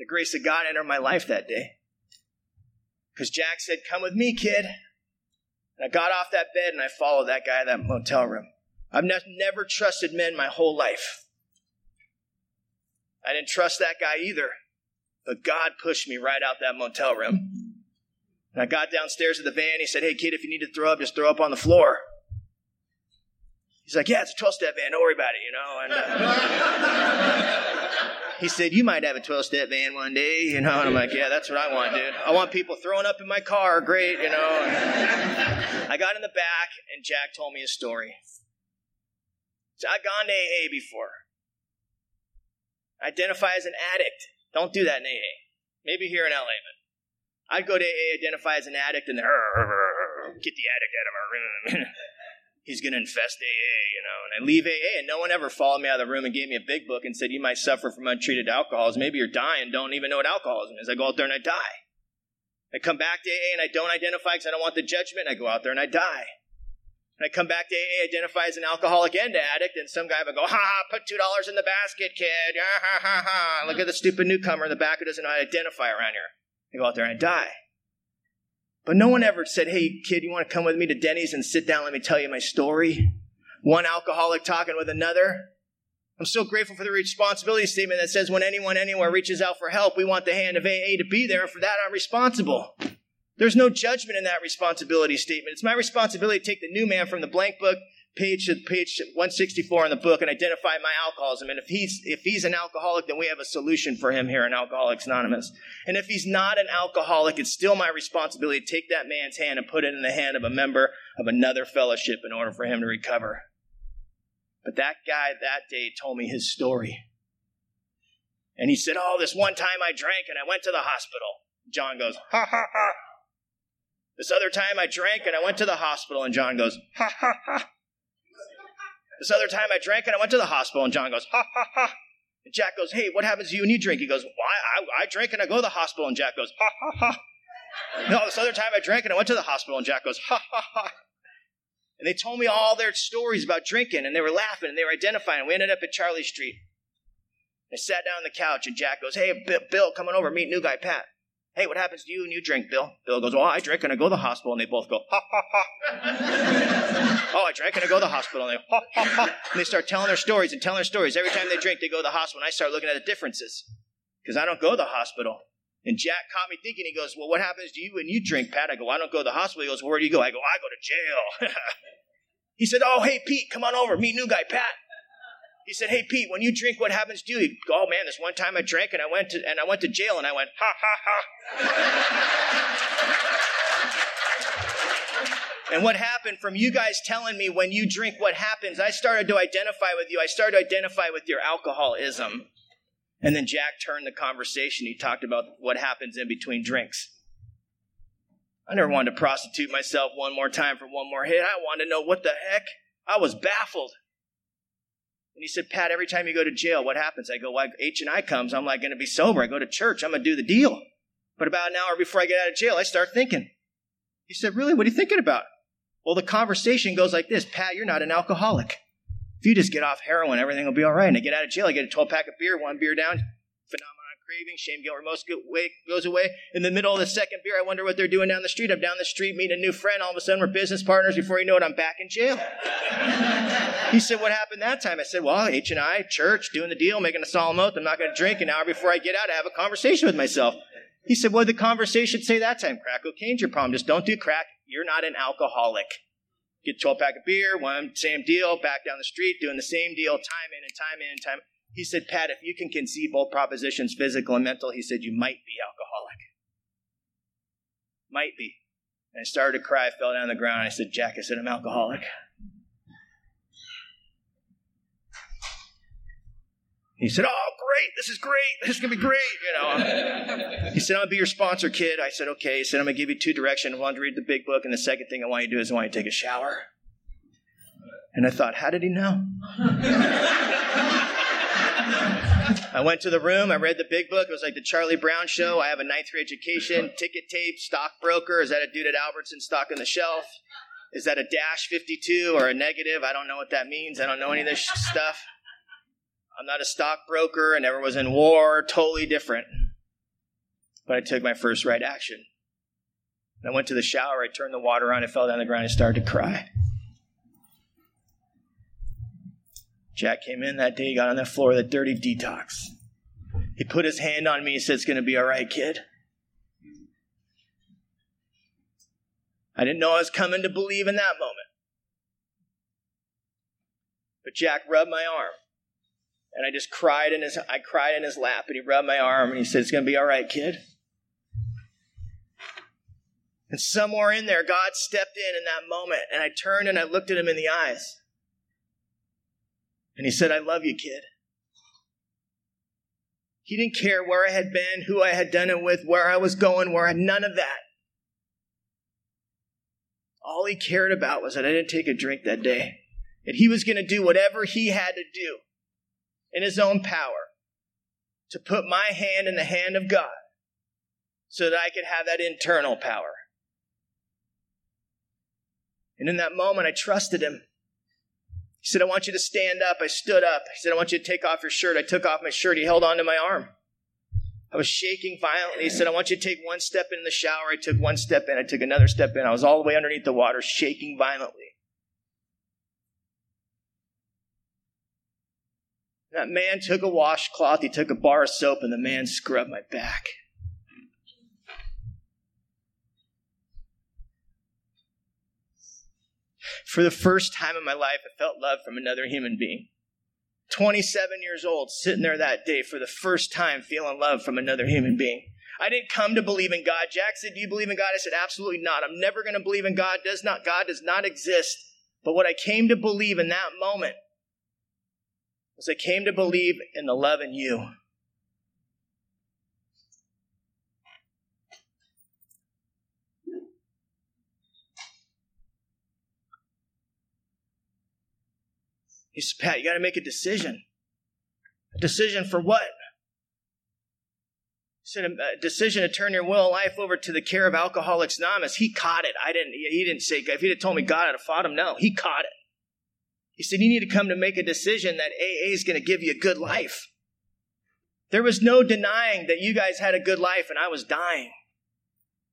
[0.00, 1.72] The grace of God entered my life that day.
[3.12, 4.64] Because Jack said, Come with me, kid.
[4.64, 8.46] And I got off that bed and I followed that guy in that motel room.
[8.90, 11.26] I've ne- never trusted men my whole life.
[13.26, 14.48] I didn't trust that guy either.
[15.26, 17.74] But God pushed me right out that motel room.
[18.54, 19.80] And I got downstairs to the van.
[19.80, 21.58] He said, Hey, kid, if you need to throw up, just throw up on the
[21.58, 21.98] floor.
[23.84, 24.92] He's like, Yeah, it's a 12 step van.
[24.92, 25.80] Don't worry about it, you know.
[25.84, 27.59] And, uh,
[28.40, 30.80] he said, You might have a 12 step van one day, you know.
[30.80, 32.14] And I'm like, Yeah, that's what I want, dude.
[32.26, 33.80] I want people throwing up in my car.
[33.80, 34.64] Great, you know.
[34.64, 38.14] And I got in the back, and Jack told me a story.
[39.76, 41.10] So I'd gone to AA before.
[43.06, 44.28] Identify as an addict.
[44.52, 45.48] Don't do that in AA.
[45.84, 49.24] Maybe here in LA, but I'd go to AA, identify as an addict, and then
[50.42, 51.86] get the addict out of my room
[52.62, 54.18] he's going to infest AA, you know.
[54.26, 56.34] And I leave AA, and no one ever followed me out of the room and
[56.34, 59.00] gave me a big book and said, You might suffer from untreated alcoholism.
[59.00, 60.88] Maybe you're dying, don't even know what alcoholism is.
[60.88, 61.86] I go out there and I die.
[62.72, 65.26] I come back to AA and I don't identify because I don't want the judgment.
[65.28, 66.26] I go out there and I die.
[67.18, 70.22] And I come back to AA, identify as an alcoholic and addict, and some guy
[70.24, 72.56] would go, ha ha, put two dollars in the basket, kid.
[72.56, 73.66] Ha ha ha ha.
[73.66, 76.14] Look at the stupid newcomer in the back who doesn't know how to identify around
[76.14, 76.30] here.
[76.72, 77.50] I go out there and I die.
[78.84, 81.32] But no one ever said, hey, kid, you want to come with me to Denny's
[81.32, 81.84] and sit down?
[81.84, 83.12] Let me tell you my story.
[83.62, 85.50] One alcoholic talking with another.
[86.18, 89.70] I'm so grateful for the responsibility statement that says when anyone anywhere reaches out for
[89.70, 92.76] help, we want the hand of AA to be there, and for that, I'm responsible.
[93.38, 95.52] There's no judgment in that responsibility statement.
[95.52, 97.78] It's my responsibility to take the new man from the blank book
[98.16, 101.48] page page 164 in the book and identify my alcoholism.
[101.48, 104.46] And if he's if he's an alcoholic, then we have a solution for him here
[104.46, 105.50] in Alcoholics Anonymous.
[105.86, 109.58] And if he's not an alcoholic, it's still my responsibility to take that man's hand
[109.58, 112.64] and put it in the hand of a member of another fellowship in order for
[112.64, 113.42] him to recover.
[114.64, 116.98] But that guy that day told me his story.
[118.56, 121.28] And he said, Oh, this one time I drank and I went to the hospital.
[121.72, 122.92] John goes, Ha ha ha.
[124.18, 127.10] This other time I drank and I went to the hospital, and John goes, Ha
[127.20, 127.70] ha ha.
[129.20, 131.44] This other time I drank and I went to the hospital, and John goes, ha
[131.54, 131.94] ha ha.
[132.46, 134.00] And Jack goes, hey, what happens to you when you drink?
[134.00, 134.32] He goes, well,
[134.98, 137.20] I, I, drink and I go to the hospital, and Jack goes, ha ha ha.
[138.10, 140.18] No, this other time I drank and I went to the hospital, and Jack goes,
[140.28, 140.90] ha ha ha.
[141.98, 144.84] And they told me all their stories about drinking, and they were laughing and they
[144.84, 145.46] were identifying.
[145.46, 146.54] We ended up at Charlie Street.
[147.70, 150.62] I sat down on the couch, and Jack goes, hey, Bill, coming over, meet new
[150.62, 151.04] guy Pat.
[151.60, 152.90] Hey, what happens to you when you drink, Bill?
[153.06, 154.52] Bill goes, Well, I drink and I go to the hospital.
[154.52, 157.30] And they both go, Ha, ha, ha.
[157.36, 158.48] oh, I drank and I go to the hospital.
[158.48, 159.36] And they, ha, ha, ha.
[159.52, 161.18] And they start telling their stories and telling their stories.
[161.18, 162.40] Every time they drink, they go to the hospital.
[162.40, 163.68] And I start looking at the differences
[164.24, 165.36] because I don't go to the hospital.
[165.84, 168.52] And Jack caught me thinking, he goes, Well, what happens to you when you drink,
[168.52, 168.70] Pat?
[168.70, 169.64] I go, I don't go to the hospital.
[169.64, 170.22] He goes, Where do you go?
[170.22, 171.52] I go, I go to jail.
[172.56, 173.98] he said, Oh, hey, Pete, come on over.
[173.98, 174.80] Meet new guy, Pat.
[175.70, 177.38] He said, Hey Pete, when you drink, what happens to you?
[177.38, 179.80] He, oh man, this one time I drank and I went to and I went
[179.82, 181.22] to jail and I went, ha ha ha.
[185.72, 189.28] and what happened from you guys telling me when you drink what happens, I started
[189.28, 190.18] to identify with you.
[190.20, 192.46] I started to identify with your alcoholism.
[193.22, 194.88] And then Jack turned the conversation.
[194.88, 197.16] He talked about what happens in between drinks.
[198.68, 201.44] I never wanted to prostitute myself one more time for one more hit.
[201.44, 202.64] I wanted to know what the heck.
[203.06, 203.92] I was baffled.
[205.34, 207.30] And he said, Pat, every time you go to jail, what happens?
[207.30, 208.52] I go, well, H and I comes.
[208.52, 209.42] I'm like going to be sober.
[209.42, 210.02] I go to church.
[210.02, 210.80] I'm going to do the deal.
[211.38, 213.48] But about an hour before I get out of jail, I start thinking.
[214.26, 214.74] He said, really?
[214.74, 215.44] What are you thinking about?
[216.04, 217.46] Well, the conversation goes like this.
[217.50, 218.76] Pat, you're not an alcoholic.
[219.40, 221.08] If you just get off heroin, everything will be all right.
[221.08, 221.66] And I get out of jail.
[221.66, 223.22] I get a 12 pack of beer, one beer down,
[224.30, 225.24] craving, shame, guilt, remorse
[225.88, 226.30] goes away.
[226.54, 228.70] In the middle of the second beer, I wonder what they're doing down the street.
[228.70, 230.02] I'm down the street meeting a new friend.
[230.02, 231.16] All of a sudden, we're business partners.
[231.16, 232.36] Before you know it, I'm back in jail.
[233.90, 236.76] he said, "What happened that time?" I said, "Well, H and I, church, doing the
[236.76, 237.74] deal, making a solemn oath.
[237.76, 239.30] I'm not going to drink an hour before I get out.
[239.30, 240.54] I have a conversation with myself."
[241.04, 242.78] He said, "What did the conversation say that time?
[242.78, 243.72] Crack cocaine's your problem.
[243.72, 244.46] Just don't do crack.
[244.66, 245.86] You're not an alcoholic."
[246.64, 249.94] Get 12 pack of beer, one same deal, back down the street, doing the same
[249.94, 251.40] deal, time in and time in and time.
[251.72, 255.16] He said, Pat, if you can conceive both propositions, physical and mental, he said, you
[255.16, 256.18] might be alcoholic.
[258.10, 258.54] Might be.
[259.14, 260.62] And I started to cry, I fell down on the ground.
[260.62, 262.02] I said, Jack, I said, I'm alcoholic.
[267.00, 267.90] He said, Oh, great.
[267.96, 268.34] This is great.
[268.60, 269.20] This is going to be great.
[269.46, 271.98] You know, he said, I'm going to be your sponsor, kid.
[271.98, 272.58] I said, Okay.
[272.58, 273.74] He said, I'm going to give you two directions.
[273.74, 274.64] I One to read the big book.
[274.64, 276.06] And the second thing I want you to do is I want you to take
[276.06, 276.64] a shower.
[278.12, 279.24] And I thought, How did he know?
[282.72, 283.50] I went to the room.
[283.50, 284.28] I read the big book.
[284.28, 285.60] It was like the Charlie Brown show.
[285.60, 288.40] I have a ninth grade education, ticker tape, stockbroker.
[288.40, 290.24] Is that a dude at Albertson stocking the shelf?
[290.92, 293.02] Is that a dash 52 or a negative?
[293.04, 294.00] I don't know what that means.
[294.00, 295.20] I don't know any of this stuff.
[296.38, 297.54] I'm not a stockbroker.
[297.56, 298.62] I never was in war.
[298.62, 299.46] Totally different.
[300.86, 302.24] But I took my first right action.
[303.44, 304.22] I went to the shower.
[304.22, 305.02] I turned the water on.
[305.02, 305.64] I fell down the ground.
[305.64, 306.50] I started to cry.
[310.00, 312.54] Jack came in that day, he got on the floor of the dirty detox.
[313.54, 315.80] He put his hand on me and said, It's going to be all right, kid.
[319.54, 321.36] I didn't know I was coming to believe in that moment.
[324.24, 325.32] But Jack rubbed my arm.
[326.32, 328.98] And I just cried in his I cried in his lap and he rubbed my
[328.98, 330.60] arm and he said, It's gonna be all right, kid.
[333.50, 336.84] And somewhere in there, God stepped in in that moment, and I turned and I
[336.84, 337.99] looked at him in the eyes.
[340.00, 341.02] And he said, I love you, kid.
[343.42, 346.16] He didn't care where I had been, who I had done it with, where I
[346.16, 347.58] was going, where I, none of that.
[350.24, 352.78] All he cared about was that I didn't take a drink that day.
[353.26, 355.40] And he was going to do whatever he had to do
[356.32, 357.28] in his own power
[358.30, 360.08] to put my hand in the hand of God
[361.28, 363.12] so that I could have that internal power.
[365.98, 367.42] And in that moment, I trusted him.
[368.60, 369.78] He said, I want you to stand up.
[369.80, 370.42] I stood up.
[370.54, 371.76] He said, I want you to take off your shirt.
[371.76, 372.58] I took off my shirt.
[372.58, 373.48] He held onto my arm.
[374.52, 375.64] I was shaking violently.
[375.64, 377.52] He said, I want you to take one step in the shower.
[377.52, 378.36] I took one step in.
[378.36, 379.24] I took another step in.
[379.24, 381.44] I was all the way underneath the water, shaking violently.
[386.12, 389.50] That man took a washcloth, he took a bar of soap, and the man scrubbed
[389.50, 390.06] my back.
[396.70, 399.66] For the first time in my life, I felt love from another human being.
[400.52, 404.66] 27 years old, sitting there that day for the first time, feeling love from another
[404.66, 405.24] human being.
[405.60, 406.86] I didn't come to believe in God.
[406.92, 407.90] Jack said, Do you believe in God?
[407.92, 408.84] I said, Absolutely not.
[408.84, 409.98] I'm never going to believe in God.
[410.04, 411.56] Does not, God does not exist.
[412.04, 413.96] But what I came to believe in that moment
[415.56, 417.66] was I came to believe in the love in you.
[429.20, 430.62] He said, Pat, you got to make a decision.
[431.76, 432.70] A decision for what?
[434.82, 437.46] He said, um, a decision to turn your will and life over to the care
[437.46, 438.56] of Alcoholics Anonymous.
[438.56, 439.12] He caught it.
[439.22, 441.54] I didn't, he didn't say, if he'd have told me God, I'd have fought him.
[441.54, 442.30] No, he caught it.
[443.34, 445.84] He said, you need to come to make a decision that AA is going to
[445.84, 446.86] give you a good life.
[448.10, 451.30] There was no denying that you guys had a good life and I was dying.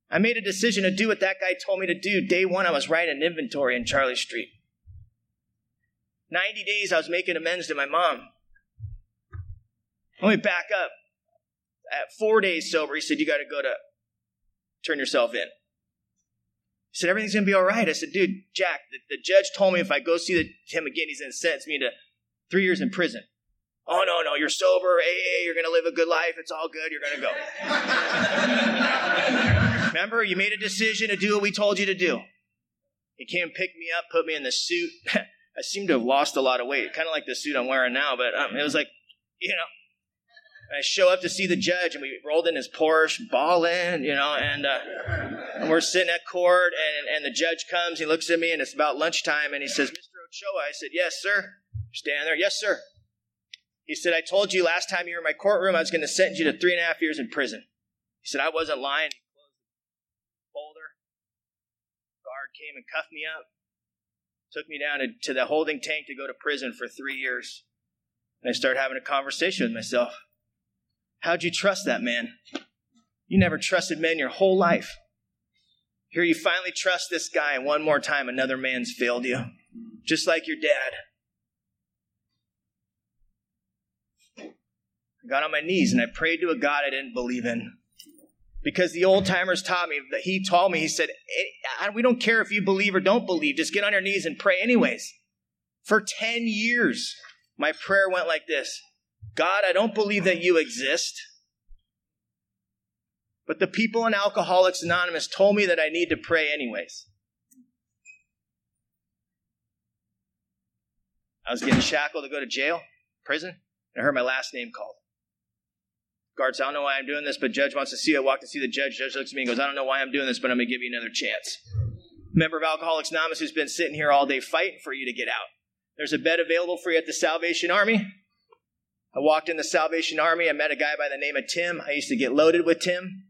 [0.10, 2.26] I made a decision to do what that guy told me to do.
[2.26, 4.48] Day one, I was writing an inventory in Charlie Street.
[6.30, 8.30] 90 days, I was making amends to my mom.
[10.22, 10.92] Let me back up.
[11.92, 13.74] At four days sober, he said, You got to go to
[14.86, 15.46] turn yourself in.
[16.92, 17.88] He said, Everything's going to be all right.
[17.88, 20.86] I said, Dude, Jack, the, the judge told me if I go see the, him
[20.86, 21.90] again, he's going to sentence me to
[22.52, 23.24] three years in prison.
[23.90, 26.68] Oh, no, no, you're sober, AA, you're going to live a good life, it's all
[26.68, 27.32] good, you're going to go.
[29.88, 32.20] Remember, you made a decision to do what we told you to do.
[33.16, 34.90] He came pick me up, put me in the suit.
[35.58, 37.68] I seem to have lost a lot of weight, kind of like the suit I'm
[37.68, 38.88] wearing now, but um, it was like,
[39.40, 43.22] you know, I show up to see the judge, and we rolled in his Porsche,
[43.32, 44.80] balling, you know, and, uh,
[45.56, 48.62] and we're sitting at court, and, and the judge comes, he looks at me, and
[48.62, 50.18] it's about lunchtime, and he says, Mr.
[50.28, 50.68] Ochoa.
[50.68, 51.54] I said, Yes, sir.
[51.94, 52.36] Stand there.
[52.36, 52.80] Yes, sir.
[53.86, 56.02] He said, I told you last time you were in my courtroom I was going
[56.02, 57.64] to sentence you to three and a half years in prison.
[58.22, 59.10] He said, I wasn't lying.
[59.10, 61.00] The folder.
[62.28, 63.48] Guard came and cuffed me up,
[64.52, 67.64] took me down to, to the holding tank to go to prison for three years.
[68.42, 70.14] And I started having a conversation with myself.
[71.20, 72.30] How'd you trust that man?
[73.28, 74.96] You never trusted men your whole life.
[76.10, 79.46] Here you finally trust this guy, and one more time another man's failed you.
[80.06, 80.94] Just like your dad.
[84.40, 87.74] I got on my knees and I prayed to a God I didn't believe in.
[88.68, 92.20] Because the old timers taught me that he told me, he said, eh, We don't
[92.20, 95.10] care if you believe or don't believe, just get on your knees and pray anyways.
[95.86, 97.16] For 10 years,
[97.58, 98.82] my prayer went like this
[99.36, 101.18] God, I don't believe that you exist.
[103.48, 107.08] But the people in Alcoholics Anonymous told me that I need to pray anyways.
[111.48, 112.82] I was getting shackled to go to jail,
[113.24, 113.62] prison,
[113.96, 114.97] and I heard my last name called.
[116.38, 118.18] Guards, I don't know why I'm doing this, but judge wants to see you.
[118.18, 118.98] I walk to see the judge.
[118.98, 120.58] Judge looks at me and goes, I don't know why I'm doing this, but I'm
[120.58, 121.58] going to give you another chance.
[122.32, 125.28] Member of Alcoholics Anonymous who's been sitting here all day fighting for you to get
[125.28, 125.48] out.
[125.98, 128.14] There's a bed available for you at the Salvation Army.
[129.16, 130.48] I walked in the Salvation Army.
[130.48, 131.82] I met a guy by the name of Tim.
[131.86, 133.24] I used to get loaded with Tim.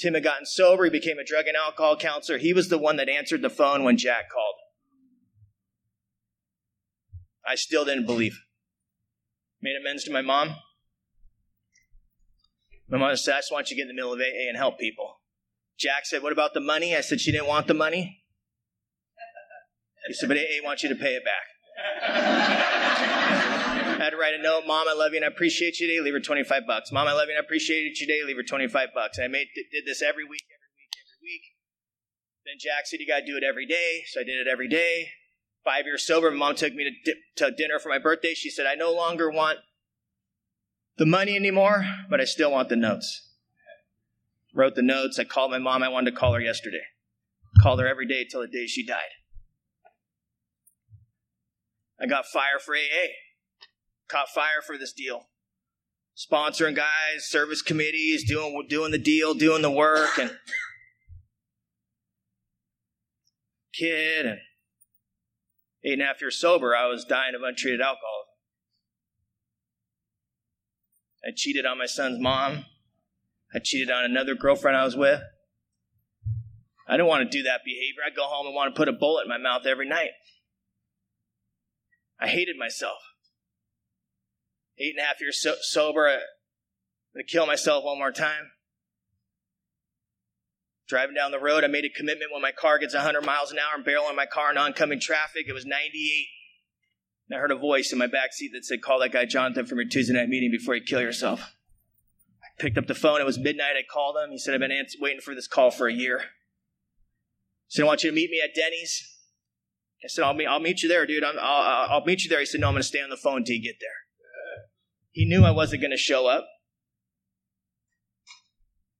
[0.00, 0.82] Tim had gotten sober.
[0.82, 2.38] He became a drug and alcohol counselor.
[2.38, 4.54] He was the one that answered the phone when Jack called.
[7.46, 8.40] I still didn't believe.
[9.62, 10.56] Made amends to my mom.
[12.88, 14.56] My mother said, I just want you to get in the middle of AA and
[14.56, 15.20] help people.
[15.78, 16.96] Jack said, What about the money?
[16.96, 18.24] I said, She didn't want the money.
[20.06, 21.44] He said, But AA wants you to pay it back.
[23.98, 26.00] I had to write a note, Mom, I love you and I appreciate you today.
[26.00, 26.90] Leave her 25 bucks.
[26.90, 28.22] Mom, I love you and I appreciate you today.
[28.24, 29.18] Leave her 25 bucks.
[29.18, 31.42] I made, did this every week, every week, every week.
[32.46, 34.04] Then Jack said, You got to do it every day.
[34.06, 35.10] So I did it every day.
[35.64, 38.32] Five years sober, mom took me to, to dinner for my birthday.
[38.34, 39.58] She said, I no longer want
[40.98, 43.32] the money anymore, but I still want the notes.
[44.54, 45.18] Wrote the notes.
[45.18, 45.82] I called my mom.
[45.82, 46.82] I wanted to call her yesterday.
[47.62, 49.14] Called her every day till the day she died.
[52.00, 53.08] I got fire for AA
[54.08, 55.28] caught fire for this deal.
[56.16, 60.36] Sponsoring guys, service committees, doing doing the deal, doing the work, and
[63.72, 64.38] kid and
[65.84, 68.17] eight and a half years sober, I was dying of untreated alcoholism.
[71.24, 72.64] I cheated on my son's mom.
[73.54, 75.20] I cheated on another girlfriend I was with.
[76.86, 78.02] I didn't want to do that behavior.
[78.06, 80.10] I'd go home and want to put a bullet in my mouth every night.
[82.20, 82.98] I hated myself
[84.78, 86.08] eight and a half years so- sober.
[86.08, 86.20] I'm
[87.14, 88.52] going to kill myself one more time.
[90.88, 93.58] Driving down the road, I made a commitment when my car gets 100 miles an
[93.58, 95.44] hour and barreling my car in oncoming traffic.
[95.46, 96.28] It was 98.
[97.28, 99.66] And I heard a voice in my back seat that said, Call that guy Jonathan
[99.66, 101.40] from your Tuesday night meeting before you kill yourself.
[102.42, 103.20] I picked up the phone.
[103.20, 103.76] It was midnight.
[103.76, 104.30] I called him.
[104.30, 106.20] He said, I've been ans- waiting for this call for a year.
[107.66, 109.14] He said, I want you to meet me at Denny's.
[110.02, 111.24] I said, I'll meet, I'll meet you there, dude.
[111.24, 112.38] i will I'll meet you there.
[112.40, 113.90] He said, No, I'm going to stay on the phone until you get there.
[115.10, 116.46] He knew I wasn't going to show up.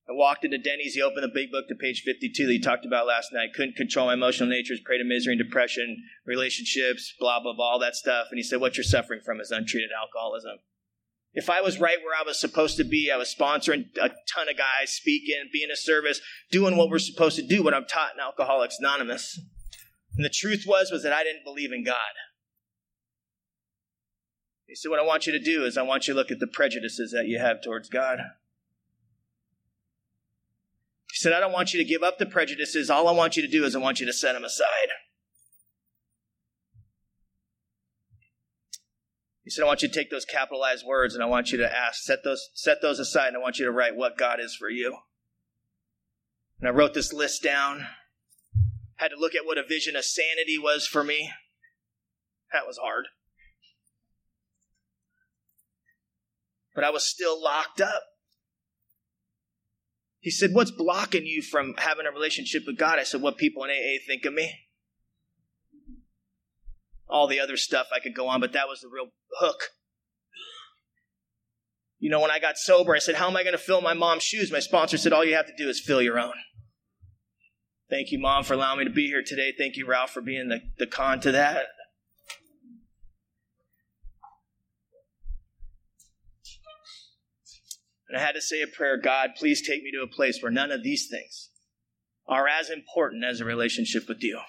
[0.09, 0.95] I walked into Denny's.
[0.95, 3.53] He opened the big book to page 52 that he talked about last night.
[3.53, 7.79] Couldn't control my emotional natures, prey to misery and depression, relationships, blah, blah, blah, all
[7.79, 8.27] that stuff.
[8.31, 10.57] And he said, What you're suffering from is untreated alcoholism.
[11.33, 14.49] If I was right where I was supposed to be, I was sponsoring a ton
[14.49, 18.15] of guys, speaking, being a service, doing what we're supposed to do, what I'm taught
[18.15, 19.39] in Alcoholics Anonymous.
[20.17, 21.95] And the truth was, was that I didn't believe in God.
[24.65, 26.39] He said, What I want you to do is I want you to look at
[26.39, 28.21] the prejudices that you have towards God.
[31.19, 32.89] He said, I don't want you to give up the prejudices.
[32.89, 34.87] All I want you to do is I want you to set them aside.
[39.43, 41.69] He said, I want you to take those capitalized words and I want you to
[41.69, 44.55] ask, set those, set those aside, and I want you to write what God is
[44.55, 44.95] for you.
[46.61, 47.87] And I wrote this list down.
[48.95, 51.31] Had to look at what a vision of sanity was for me.
[52.53, 53.07] That was hard.
[56.73, 58.03] But I was still locked up.
[60.19, 62.99] He said, What's blocking you from having a relationship with God?
[62.99, 64.53] I said, What people in AA think of me.
[67.07, 69.07] All the other stuff I could go on, but that was the real
[69.39, 69.69] hook.
[71.97, 73.93] You know, when I got sober, I said, How am I going to fill my
[73.93, 74.51] mom's shoes?
[74.51, 76.33] My sponsor said, All you have to do is fill your own.
[77.89, 79.51] Thank you, Mom, for allowing me to be here today.
[79.57, 81.65] Thank you, Ralph, for being the, the con to that.
[88.09, 90.51] And I had to say a prayer God, please take me to a place where
[90.51, 91.49] none of these things
[92.27, 94.39] are as important as a relationship with you.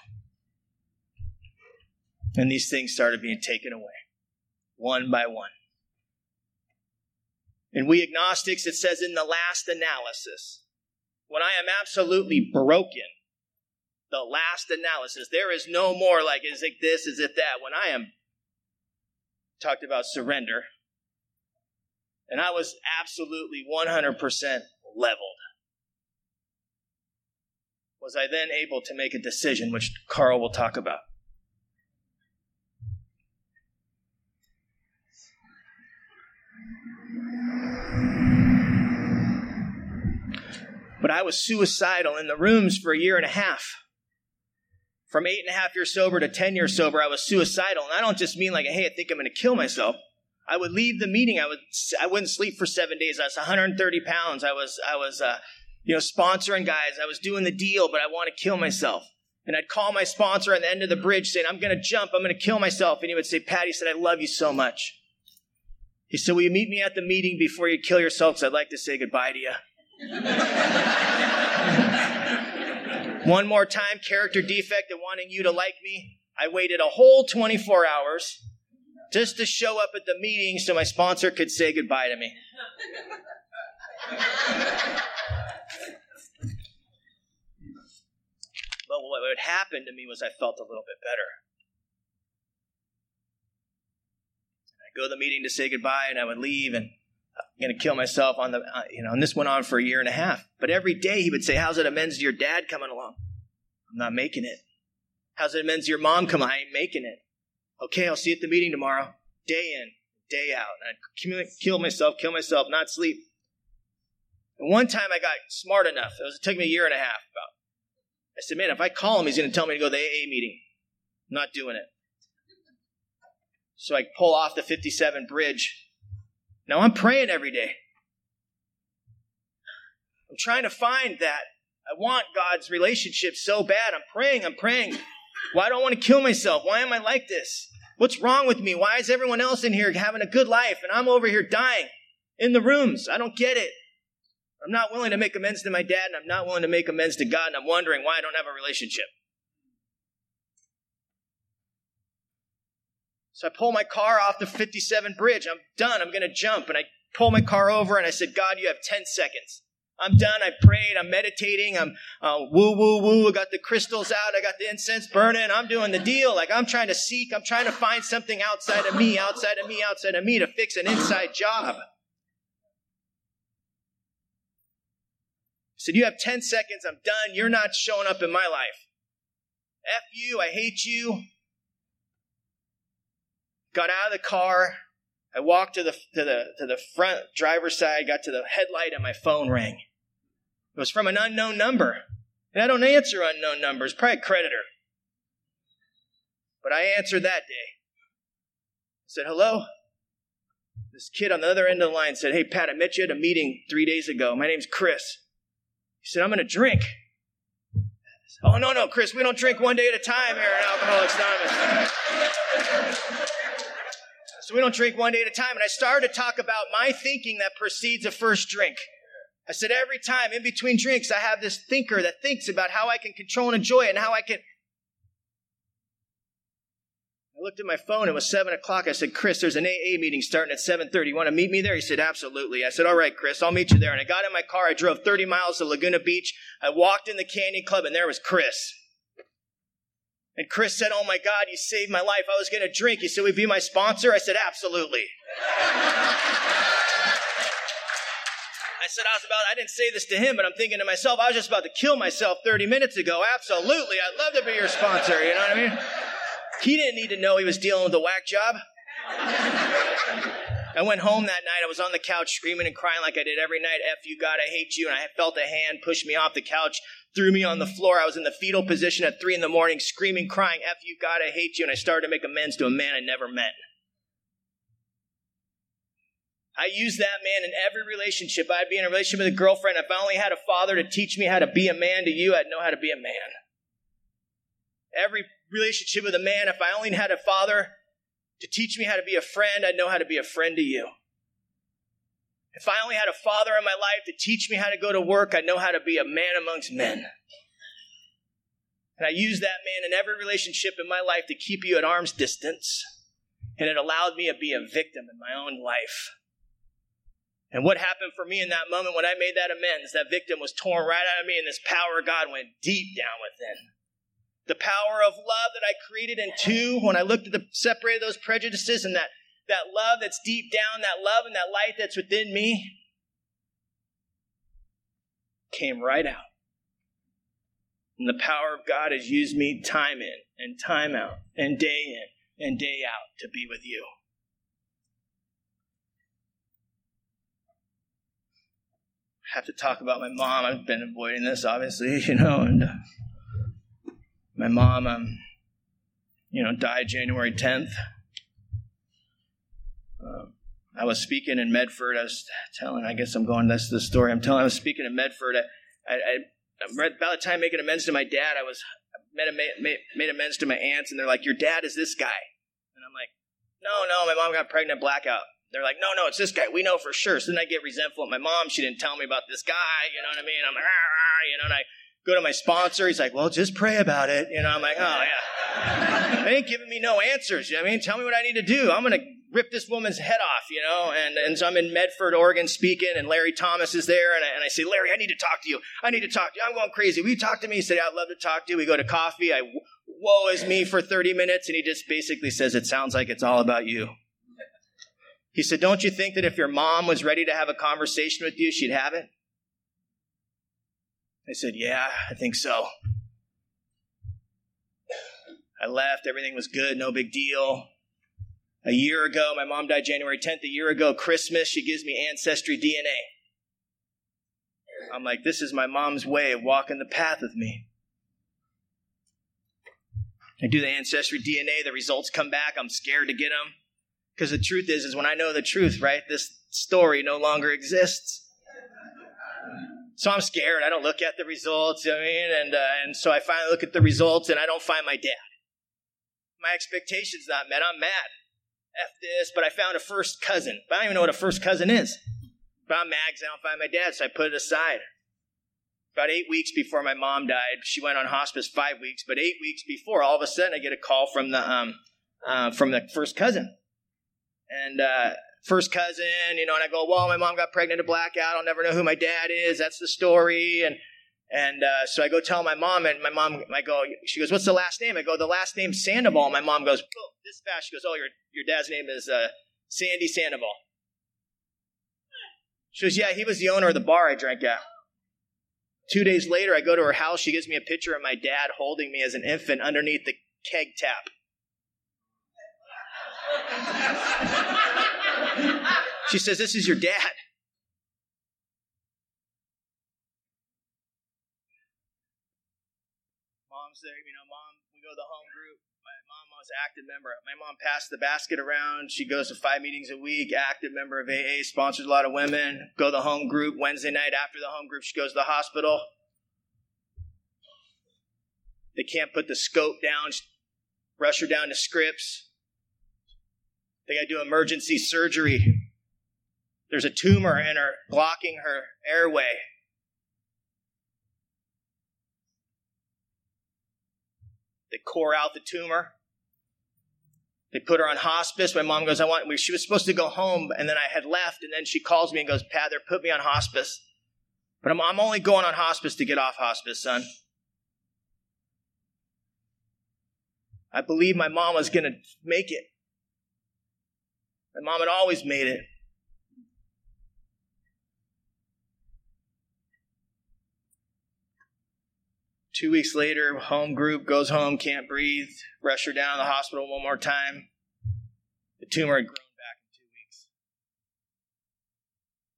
[2.35, 3.85] And these things started being taken away,
[4.77, 5.49] one by one.
[7.73, 10.63] And we agnostics, it says in the last analysis,
[11.27, 13.07] when I am absolutely broken,
[14.11, 17.63] the last analysis, there is no more like, is it this, is it that?
[17.63, 18.11] When I am
[19.61, 20.63] talked about surrender,
[22.31, 24.15] and I was absolutely 100%
[24.95, 25.19] leveled.
[28.01, 30.99] Was I then able to make a decision, which Carl will talk about?
[41.01, 43.65] But I was suicidal in the rooms for a year and a half.
[45.09, 47.83] From eight and a half years sober to 10 years sober, I was suicidal.
[47.83, 49.97] And I don't just mean like, hey, I think I'm going to kill myself.
[50.51, 51.39] I would leave the meeting.
[51.39, 51.59] I would
[51.99, 53.21] I wouldn't sleep for seven days.
[53.21, 54.43] I was 130 pounds.
[54.43, 55.37] I was I was uh,
[55.83, 56.99] you know sponsoring guys.
[57.01, 59.03] I was doing the deal, but I want to kill myself.
[59.45, 61.81] And I'd call my sponsor at the end of the bridge saying, "I'm going to
[61.81, 62.11] jump.
[62.13, 64.51] I'm going to kill myself." And he would say, "Patty said I love you so
[64.51, 64.99] much."
[66.07, 68.35] He said, "Will you meet me at the meeting before you kill yourself?
[68.35, 69.51] Because I'd like to say goodbye to you."
[73.23, 76.17] One more time, character defect and wanting you to like me.
[76.37, 78.37] I waited a whole 24 hours
[79.11, 82.33] just to show up at the meeting so my sponsor could say goodbye to me.
[88.87, 91.27] but what would happen to me was I felt a little bit better.
[94.79, 96.89] I'd go to the meeting to say goodbye and I would leave and
[97.37, 99.77] I'm going to kill myself on the, uh, you know, and this went on for
[99.77, 100.47] a year and a half.
[100.59, 103.15] But every day he would say, How's it amends to your dad coming along?
[103.91, 104.59] I'm not making it.
[105.35, 106.47] How's it amends to your mom coming?
[106.47, 107.19] I ain't making it.
[107.81, 109.13] Okay, I'll see you at the meeting tomorrow.
[109.47, 109.91] Day in,
[110.29, 110.67] day out.
[110.83, 113.17] And I'd kill myself, kill myself, not sleep.
[114.59, 116.13] And one time I got smart enough.
[116.19, 117.51] It, was, it took me a year and a half about.
[118.37, 119.89] I said, man, if I call him, he's going to tell me to go to
[119.89, 120.59] the AA meeting.
[121.29, 121.85] I'm not doing it.
[123.75, 125.89] So I pull off the 57 bridge.
[126.67, 127.71] Now I'm praying every day.
[130.29, 131.41] I'm trying to find that.
[131.87, 133.93] I want God's relationship so bad.
[133.93, 134.97] I'm praying, I'm praying.
[135.53, 136.63] Why do I want to kill myself?
[136.65, 137.67] Why am I like this?
[137.97, 138.73] What's wrong with me?
[138.73, 141.87] Why is everyone else in here having a good life and I'm over here dying
[142.39, 143.07] in the rooms?
[143.07, 143.69] I don't get it.
[144.63, 146.87] I'm not willing to make amends to my dad and I'm not willing to make
[146.87, 149.05] amends to God and I'm wondering why I don't have a relationship.
[153.33, 155.47] So I pull my car off the 57 bridge.
[155.49, 155.99] I'm done.
[155.99, 156.69] I'm going to jump.
[156.69, 156.83] And I
[157.15, 159.63] pull my car over and I said, God, you have 10 seconds.
[160.01, 160.41] I'm done.
[160.43, 160.95] I prayed.
[160.97, 161.77] I'm meditating.
[161.77, 163.29] I'm uh, woo, woo, woo.
[163.29, 164.35] I got the crystals out.
[164.35, 165.49] I got the incense burning.
[165.53, 166.35] I'm doing the deal.
[166.35, 167.33] Like I'm trying to seek.
[167.33, 170.47] I'm trying to find something outside of me, outside of me, outside of me to
[170.47, 171.75] fix an inside job.
[175.77, 176.85] Said, You have 10 seconds.
[176.87, 177.35] I'm done.
[177.35, 178.87] You're not showing up in my life.
[179.85, 180.39] F you.
[180.39, 181.23] I hate you.
[183.73, 184.75] Got out of the car.
[185.35, 188.91] I walked to the, to the, to the front driver's side, got to the headlight,
[188.93, 189.79] and my phone rang.
[190.75, 191.97] It was from an unknown number.
[192.53, 194.63] And I don't answer unknown numbers, probably a creditor.
[196.63, 197.77] But I answered that day.
[199.03, 199.65] I said, hello?
[200.93, 203.03] This kid on the other end of the line said, hey, Pat, I met you
[203.03, 204.35] at a meeting three days ago.
[204.35, 205.17] My name's Chris.
[206.01, 206.83] He said, I'm going to drink.
[208.43, 211.15] Oh, no, no, Chris, we don't drink one day at a time here at Alcoholics
[211.15, 213.01] Anonymous.
[214.43, 215.51] So we don't drink one day at a time.
[215.51, 218.75] And I started to talk about my thinking that precedes a first drink.
[219.47, 222.89] I said, every time in between drinks, I have this thinker that thinks about how
[222.89, 224.37] I can control and enjoy it and how I can.
[227.35, 228.07] I looked at my phone.
[228.07, 228.87] It was seven o'clock.
[228.87, 231.07] I said, Chris, there's an AA meeting starting at 7:30.
[231.07, 231.73] You want to meet me there?
[231.73, 232.63] He said, Absolutely.
[232.63, 233.91] I said, All right, Chris, I'll meet you there.
[233.91, 234.67] And I got in my car.
[234.67, 236.33] I drove 30 miles to Laguna Beach.
[236.61, 238.73] I walked in the Canyon Club, and there was Chris.
[240.37, 242.23] And Chris said, Oh my God, you saved my life.
[242.31, 242.99] I was going to drink.
[243.01, 244.13] He said, Will you be my sponsor?
[244.13, 245.05] I said, Absolutely.
[248.81, 250.85] I said, I was about, I didn't say this to him, but I'm thinking to
[250.85, 253.21] myself, I was just about to kill myself 30 minutes ago.
[253.35, 253.97] Absolutely.
[254.01, 255.21] I'd love to be your sponsor.
[255.23, 255.77] You know what I mean?
[256.63, 258.55] He didn't need to know he was dealing with a whack job.
[260.75, 261.61] I went home that night.
[261.63, 263.81] I was on the couch screaming and crying like I did every night.
[263.91, 264.87] F you, God, I hate you.
[264.87, 266.81] And I felt a hand push me off the couch,
[267.13, 267.99] threw me on the floor.
[267.99, 270.97] I was in the fetal position at three in the morning, screaming, crying, F you,
[270.99, 271.65] God, I hate you.
[271.65, 273.51] And I started to make amends to a man I never met.
[276.61, 278.45] I use that man in every relationship.
[278.51, 279.77] I'd be in a relationship with a girlfriend.
[279.77, 282.11] If I only had a father to teach me how to be a man to
[282.11, 283.33] you, I'd know how to be a man.
[284.95, 287.69] Every relationship with a man, if I only had a father
[288.41, 290.55] to teach me how to be a friend, I'd know how to be a friend
[290.55, 290.87] to you.
[292.53, 294.91] If I only had a father in my life to teach me how to go
[294.91, 297.05] to work, I'd know how to be a man amongst men.
[298.99, 301.83] And I use that man in every relationship in my life to keep you at
[301.83, 302.83] arm's distance.
[303.57, 306.11] And it allowed me to be a victim in my own life.
[307.51, 310.39] And what happened for me in that moment when I made that amends, that victim
[310.39, 313.57] was torn right out of me, and this power of God went deep down within.
[314.47, 318.01] The power of love that I created in two when I looked at the separated
[318.01, 319.09] those prejudices and that,
[319.49, 322.79] that love that's deep down, that love and that light that's within me
[325.51, 326.31] came right out.
[327.99, 331.83] And the power of God has used me time in and time out and day
[331.85, 333.85] in and day out to be with you.
[339.33, 340.45] Have to talk about my mom.
[340.45, 342.73] I've been avoiding this, obviously, you know, and uh,
[344.35, 345.19] my mom, um,
[346.29, 347.71] you know, died January 10th.
[350.03, 350.33] Um,
[350.77, 351.97] I was speaking in Medford.
[351.97, 352.25] I was
[352.59, 354.41] telling, I guess I'm going, that's the story I'm telling.
[354.41, 355.35] I was speaking in Medford.
[355.35, 358.63] I, I, I about the time making amends to my dad, I was
[359.13, 359.27] made,
[359.59, 362.21] made, made amends to my aunts, and they're like, Your dad is this guy.
[362.75, 363.09] And I'm like,
[363.63, 365.23] No, no, my mom got pregnant, blackout.
[365.51, 366.43] They're like, no, no, it's this guy.
[366.51, 367.19] We know for sure.
[367.19, 368.47] So then I get resentful at my mom.
[368.47, 369.91] She didn't tell me about this guy.
[369.93, 370.39] You know what I mean?
[370.47, 371.63] I'm like, you know, and I
[372.05, 372.87] go to my sponsor.
[372.87, 374.27] He's like, well, just pray about it.
[374.31, 376.23] You know, I'm like, oh, yeah.
[376.25, 377.49] they ain't giving me no answers.
[377.49, 377.81] You know what I mean?
[377.81, 378.71] Tell me what I need to do.
[378.71, 380.91] I'm going to rip this woman's head off, you know?
[380.91, 384.15] And, and so I'm in Medford, Oregon speaking, and Larry Thomas is there.
[384.15, 385.59] And I, and I say, Larry, I need to talk to you.
[385.83, 386.43] I need to talk to you.
[386.47, 387.01] I'm going crazy.
[387.01, 387.57] Will you talk to me?
[387.57, 388.57] He said, I'd love to talk to you.
[388.57, 389.33] We go to coffee.
[389.33, 391.49] I woe is me for 30 minutes.
[391.49, 393.89] And he just basically says, it sounds like it's all about you.
[395.33, 398.25] He said, Don't you think that if your mom was ready to have a conversation
[398.25, 399.09] with you, she'd have it?
[401.27, 402.67] I said, Yeah, I think so.
[405.61, 406.07] I left.
[406.07, 406.77] Everything was good.
[406.77, 407.67] No big deal.
[408.65, 410.43] A year ago, my mom died January 10th.
[410.43, 412.97] A year ago, Christmas, she gives me ancestry DNA.
[414.93, 417.67] I'm like, this is my mom's way of walking the path with me.
[420.43, 421.63] I do the ancestry DNA.
[421.63, 422.55] The results come back.
[422.57, 423.53] I'm scared to get them.
[424.15, 427.49] Because the truth is, is when I know the truth, right, this story no longer
[427.49, 428.27] exists.
[429.95, 430.63] So I'm scared.
[430.65, 431.85] I don't look at the results.
[431.87, 434.61] I mean, and uh, and so I finally look at the results, and I don't
[434.61, 435.21] find my dad.
[436.41, 437.61] My expectations not met.
[437.61, 438.09] I'm mad.
[438.81, 440.59] F this, but I found a first cousin.
[440.67, 441.97] But I don't even know what a first cousin is.
[442.67, 444.79] But I'm mad because I don't find my dad, so I put it aside.
[445.93, 449.03] About eight weeks before my mom died, she went on hospice five weeks.
[449.07, 451.75] But eight weeks before, all of a sudden, I get a call from the um,
[452.25, 453.55] uh, from the first cousin
[454.65, 455.13] and uh,
[455.45, 458.35] first cousin, you know, and I go, well, my mom got pregnant a blackout.
[458.35, 459.57] I'll never know who my dad is.
[459.57, 460.63] That's the story.
[460.65, 460.75] And
[461.33, 464.33] and uh, so I go tell my mom, and my mom, I go, she goes,
[464.33, 464.97] what's the last name?
[464.97, 466.29] I go, the last name Sandoval.
[466.29, 467.69] My mom goes, oh, this fast.
[467.69, 469.27] She goes, oh, your your dad's name is uh,
[469.69, 470.51] Sandy Sandoval.
[472.71, 474.59] She goes, yeah, he was the owner of the bar I drank at.
[475.91, 477.19] Two days later, I go to her house.
[477.19, 480.15] She gives me a picture of my dad holding me as an infant underneath the
[480.49, 481.09] keg tap.
[486.11, 487.15] She says, This is your dad.
[493.47, 495.55] Mom's there, you know, mom, we go to the home group.
[495.87, 497.15] My mom was active member.
[497.23, 498.91] My mom passed the basket around.
[498.91, 502.11] She goes to five meetings a week, active member of AA, sponsors a lot of
[502.11, 502.71] women.
[502.77, 503.55] Go to the home group.
[503.57, 505.79] Wednesday night after the home group, she goes to the hospital.
[508.75, 510.11] They can't put the scope down,
[510.99, 512.30] rush her down to Scripps.
[513.87, 515.69] They got to do emergency surgery.
[516.69, 519.31] There's a tumor in her blocking her airway.
[524.71, 525.89] They core out the tumor.
[527.51, 528.55] They put her on hospice.
[528.55, 531.05] My mom goes, I want, she was supposed to go home, and then I had
[531.05, 533.81] left, and then she calls me and goes, Pat, they put me on hospice.
[534.63, 537.03] But I'm, I'm only going on hospice to get off hospice, son.
[540.71, 541.91] I believe my mom was going to
[542.23, 542.63] make it.
[544.55, 545.61] My mom had always made it.
[552.53, 555.31] Two weeks later, home group goes home, can't breathe,
[555.63, 557.47] rush her down to the hospital one more time.
[558.59, 560.27] The tumor had grown back in two weeks.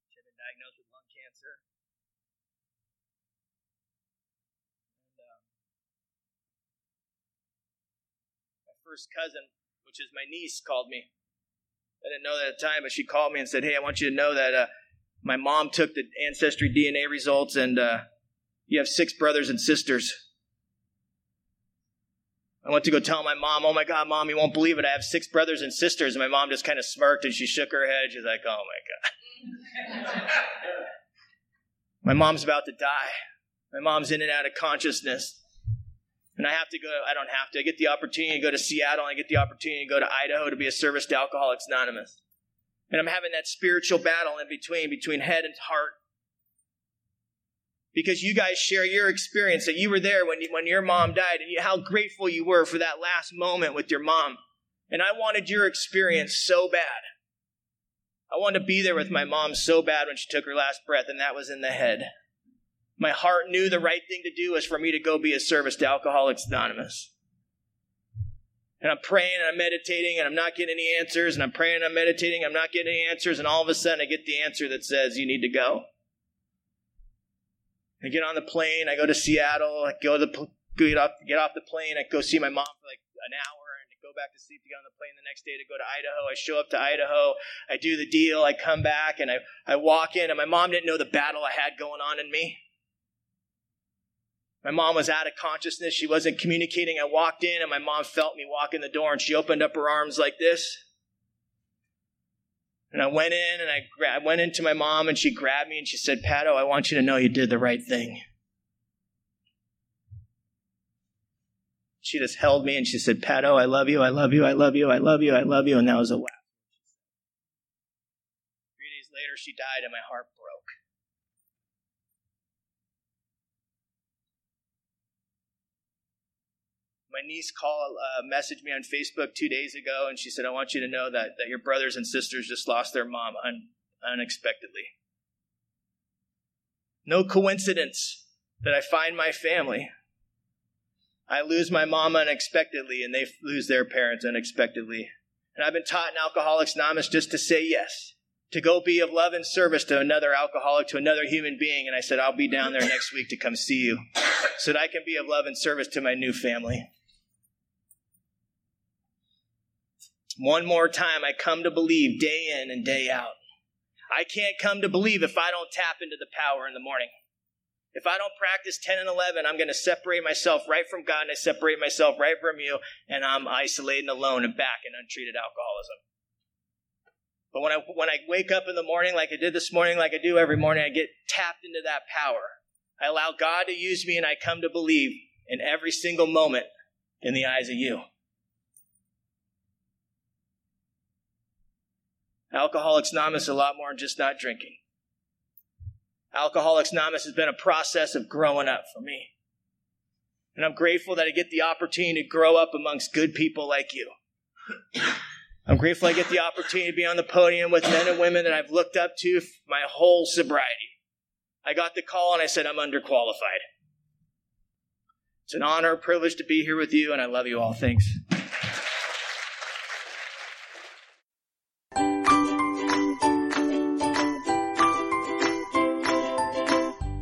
[0.08, 1.60] She had been diagnosed with lung cancer.
[5.02, 5.42] And, um,
[8.70, 9.50] my first cousin,
[9.84, 11.10] which is my niece, called me
[12.04, 13.80] I didn't know that at the time, but she called me and said, "Hey, I
[13.80, 14.66] want you to know that uh,
[15.22, 18.00] my mom took the ancestry DNA results, and uh,
[18.66, 20.12] you have six brothers and sisters."
[22.66, 24.84] I went to go tell my mom, "Oh my God, mom, you won't believe it!
[24.84, 27.46] I have six brothers and sisters." And my mom just kind of smirked and she
[27.46, 28.12] shook her head.
[28.12, 28.62] She's like, "Oh
[29.94, 30.20] my God."
[32.04, 33.12] my mom's about to die.
[33.72, 35.40] My mom's in and out of consciousness.
[36.36, 37.60] And I have to go, I don't have to.
[37.60, 39.04] I get the opportunity to go to Seattle.
[39.04, 42.20] I get the opportunity to go to Idaho to be a service to Alcoholics Anonymous.
[42.90, 45.92] And I'm having that spiritual battle in between, between head and heart.
[47.94, 51.14] Because you guys share your experience that you were there when, you, when your mom
[51.14, 54.36] died and you, how grateful you were for that last moment with your mom.
[54.90, 57.02] And I wanted your experience so bad.
[58.32, 60.80] I wanted to be there with my mom so bad when she took her last
[60.84, 62.10] breath, and that was in the head.
[62.98, 65.40] My heart knew the right thing to do was for me to go be a
[65.40, 67.12] service to Alcoholics Anonymous.
[68.80, 71.34] And I'm praying and I'm meditating and I'm not getting any answers.
[71.34, 73.38] And I'm praying and I'm meditating, I'm not getting any answers.
[73.38, 75.84] And all of a sudden I get the answer that says, You need to go.
[78.04, 81.12] I get on the plane, I go to Seattle, I go to the, get off,
[81.26, 84.12] get off the plane, I go see my mom for like an hour and go
[84.12, 86.28] back to sleep to get on the plane the next day to go to Idaho.
[86.28, 87.32] I show up to Idaho,
[87.70, 90.70] I do the deal, I come back and I, I walk in and my mom
[90.70, 92.58] didn't know the battle I had going on in me.
[94.64, 95.92] My mom was out of consciousness.
[95.92, 96.96] She wasn't communicating.
[96.98, 99.62] I walked in and my mom felt me walk in the door and she opened
[99.62, 100.78] up her arms like this.
[102.90, 105.68] And I went in and I, gra- I went into my mom and she grabbed
[105.68, 108.22] me and she said, Pato, I want you to know you did the right thing.
[112.00, 114.52] She just held me and she said, Pato, I love you, I love you, I
[114.52, 115.78] love you, I love you, I love you.
[115.78, 116.44] And that was a laugh.
[118.76, 120.63] Three days later, she died and my heart broke.
[127.14, 130.50] My niece called, uh, messaged me on Facebook two days ago, and she said, "I
[130.50, 133.68] want you to know that that your brothers and sisters just lost their mom un-
[134.04, 134.98] unexpectedly.
[137.06, 138.26] No coincidence
[138.60, 139.90] that I find my family.
[141.28, 145.10] I lose my mom unexpectedly, and they lose their parents unexpectedly.
[145.54, 148.10] And I've been taught in Alcoholics Anonymous just to say yes."
[148.52, 151.88] To go be of love and service to another alcoholic, to another human being.
[151.88, 153.98] And I said, I'll be down there next week to come see you
[154.58, 156.88] so that I can be of love and service to my new family.
[160.38, 163.38] One more time, I come to believe day in and day out.
[164.10, 167.08] I can't come to believe if I don't tap into the power in the morning.
[167.94, 171.22] If I don't practice 10 and 11, I'm going to separate myself right from God
[171.22, 174.92] and I separate myself right from you, and I'm isolated and alone and back in
[174.98, 175.98] untreated alcoholism.
[177.52, 179.96] But when I, when I wake up in the morning, like I did this morning,
[179.96, 182.58] like I do every morning, I get tapped into that power.
[183.00, 185.12] I allow God to use me, and I come to believe
[185.46, 186.66] in every single moment
[187.22, 188.02] in the eyes of you.
[192.54, 194.76] Alcoholics Anonymous is a lot more than just not drinking.
[196.34, 199.30] Alcoholics Anonymous has been a process of growing up for me.
[200.56, 203.92] And I'm grateful that I get the opportunity to grow up amongst good people like
[203.92, 204.10] you.
[205.66, 208.44] I'm grateful I get the opportunity to be on the podium with men and women
[208.44, 210.68] that I've looked up to my whole sobriety.
[211.64, 213.62] I got the call and I said, I'm underqualified.
[215.44, 217.72] It's an honor, a privilege to be here with you, and I love you all.
[217.72, 218.18] Thanks.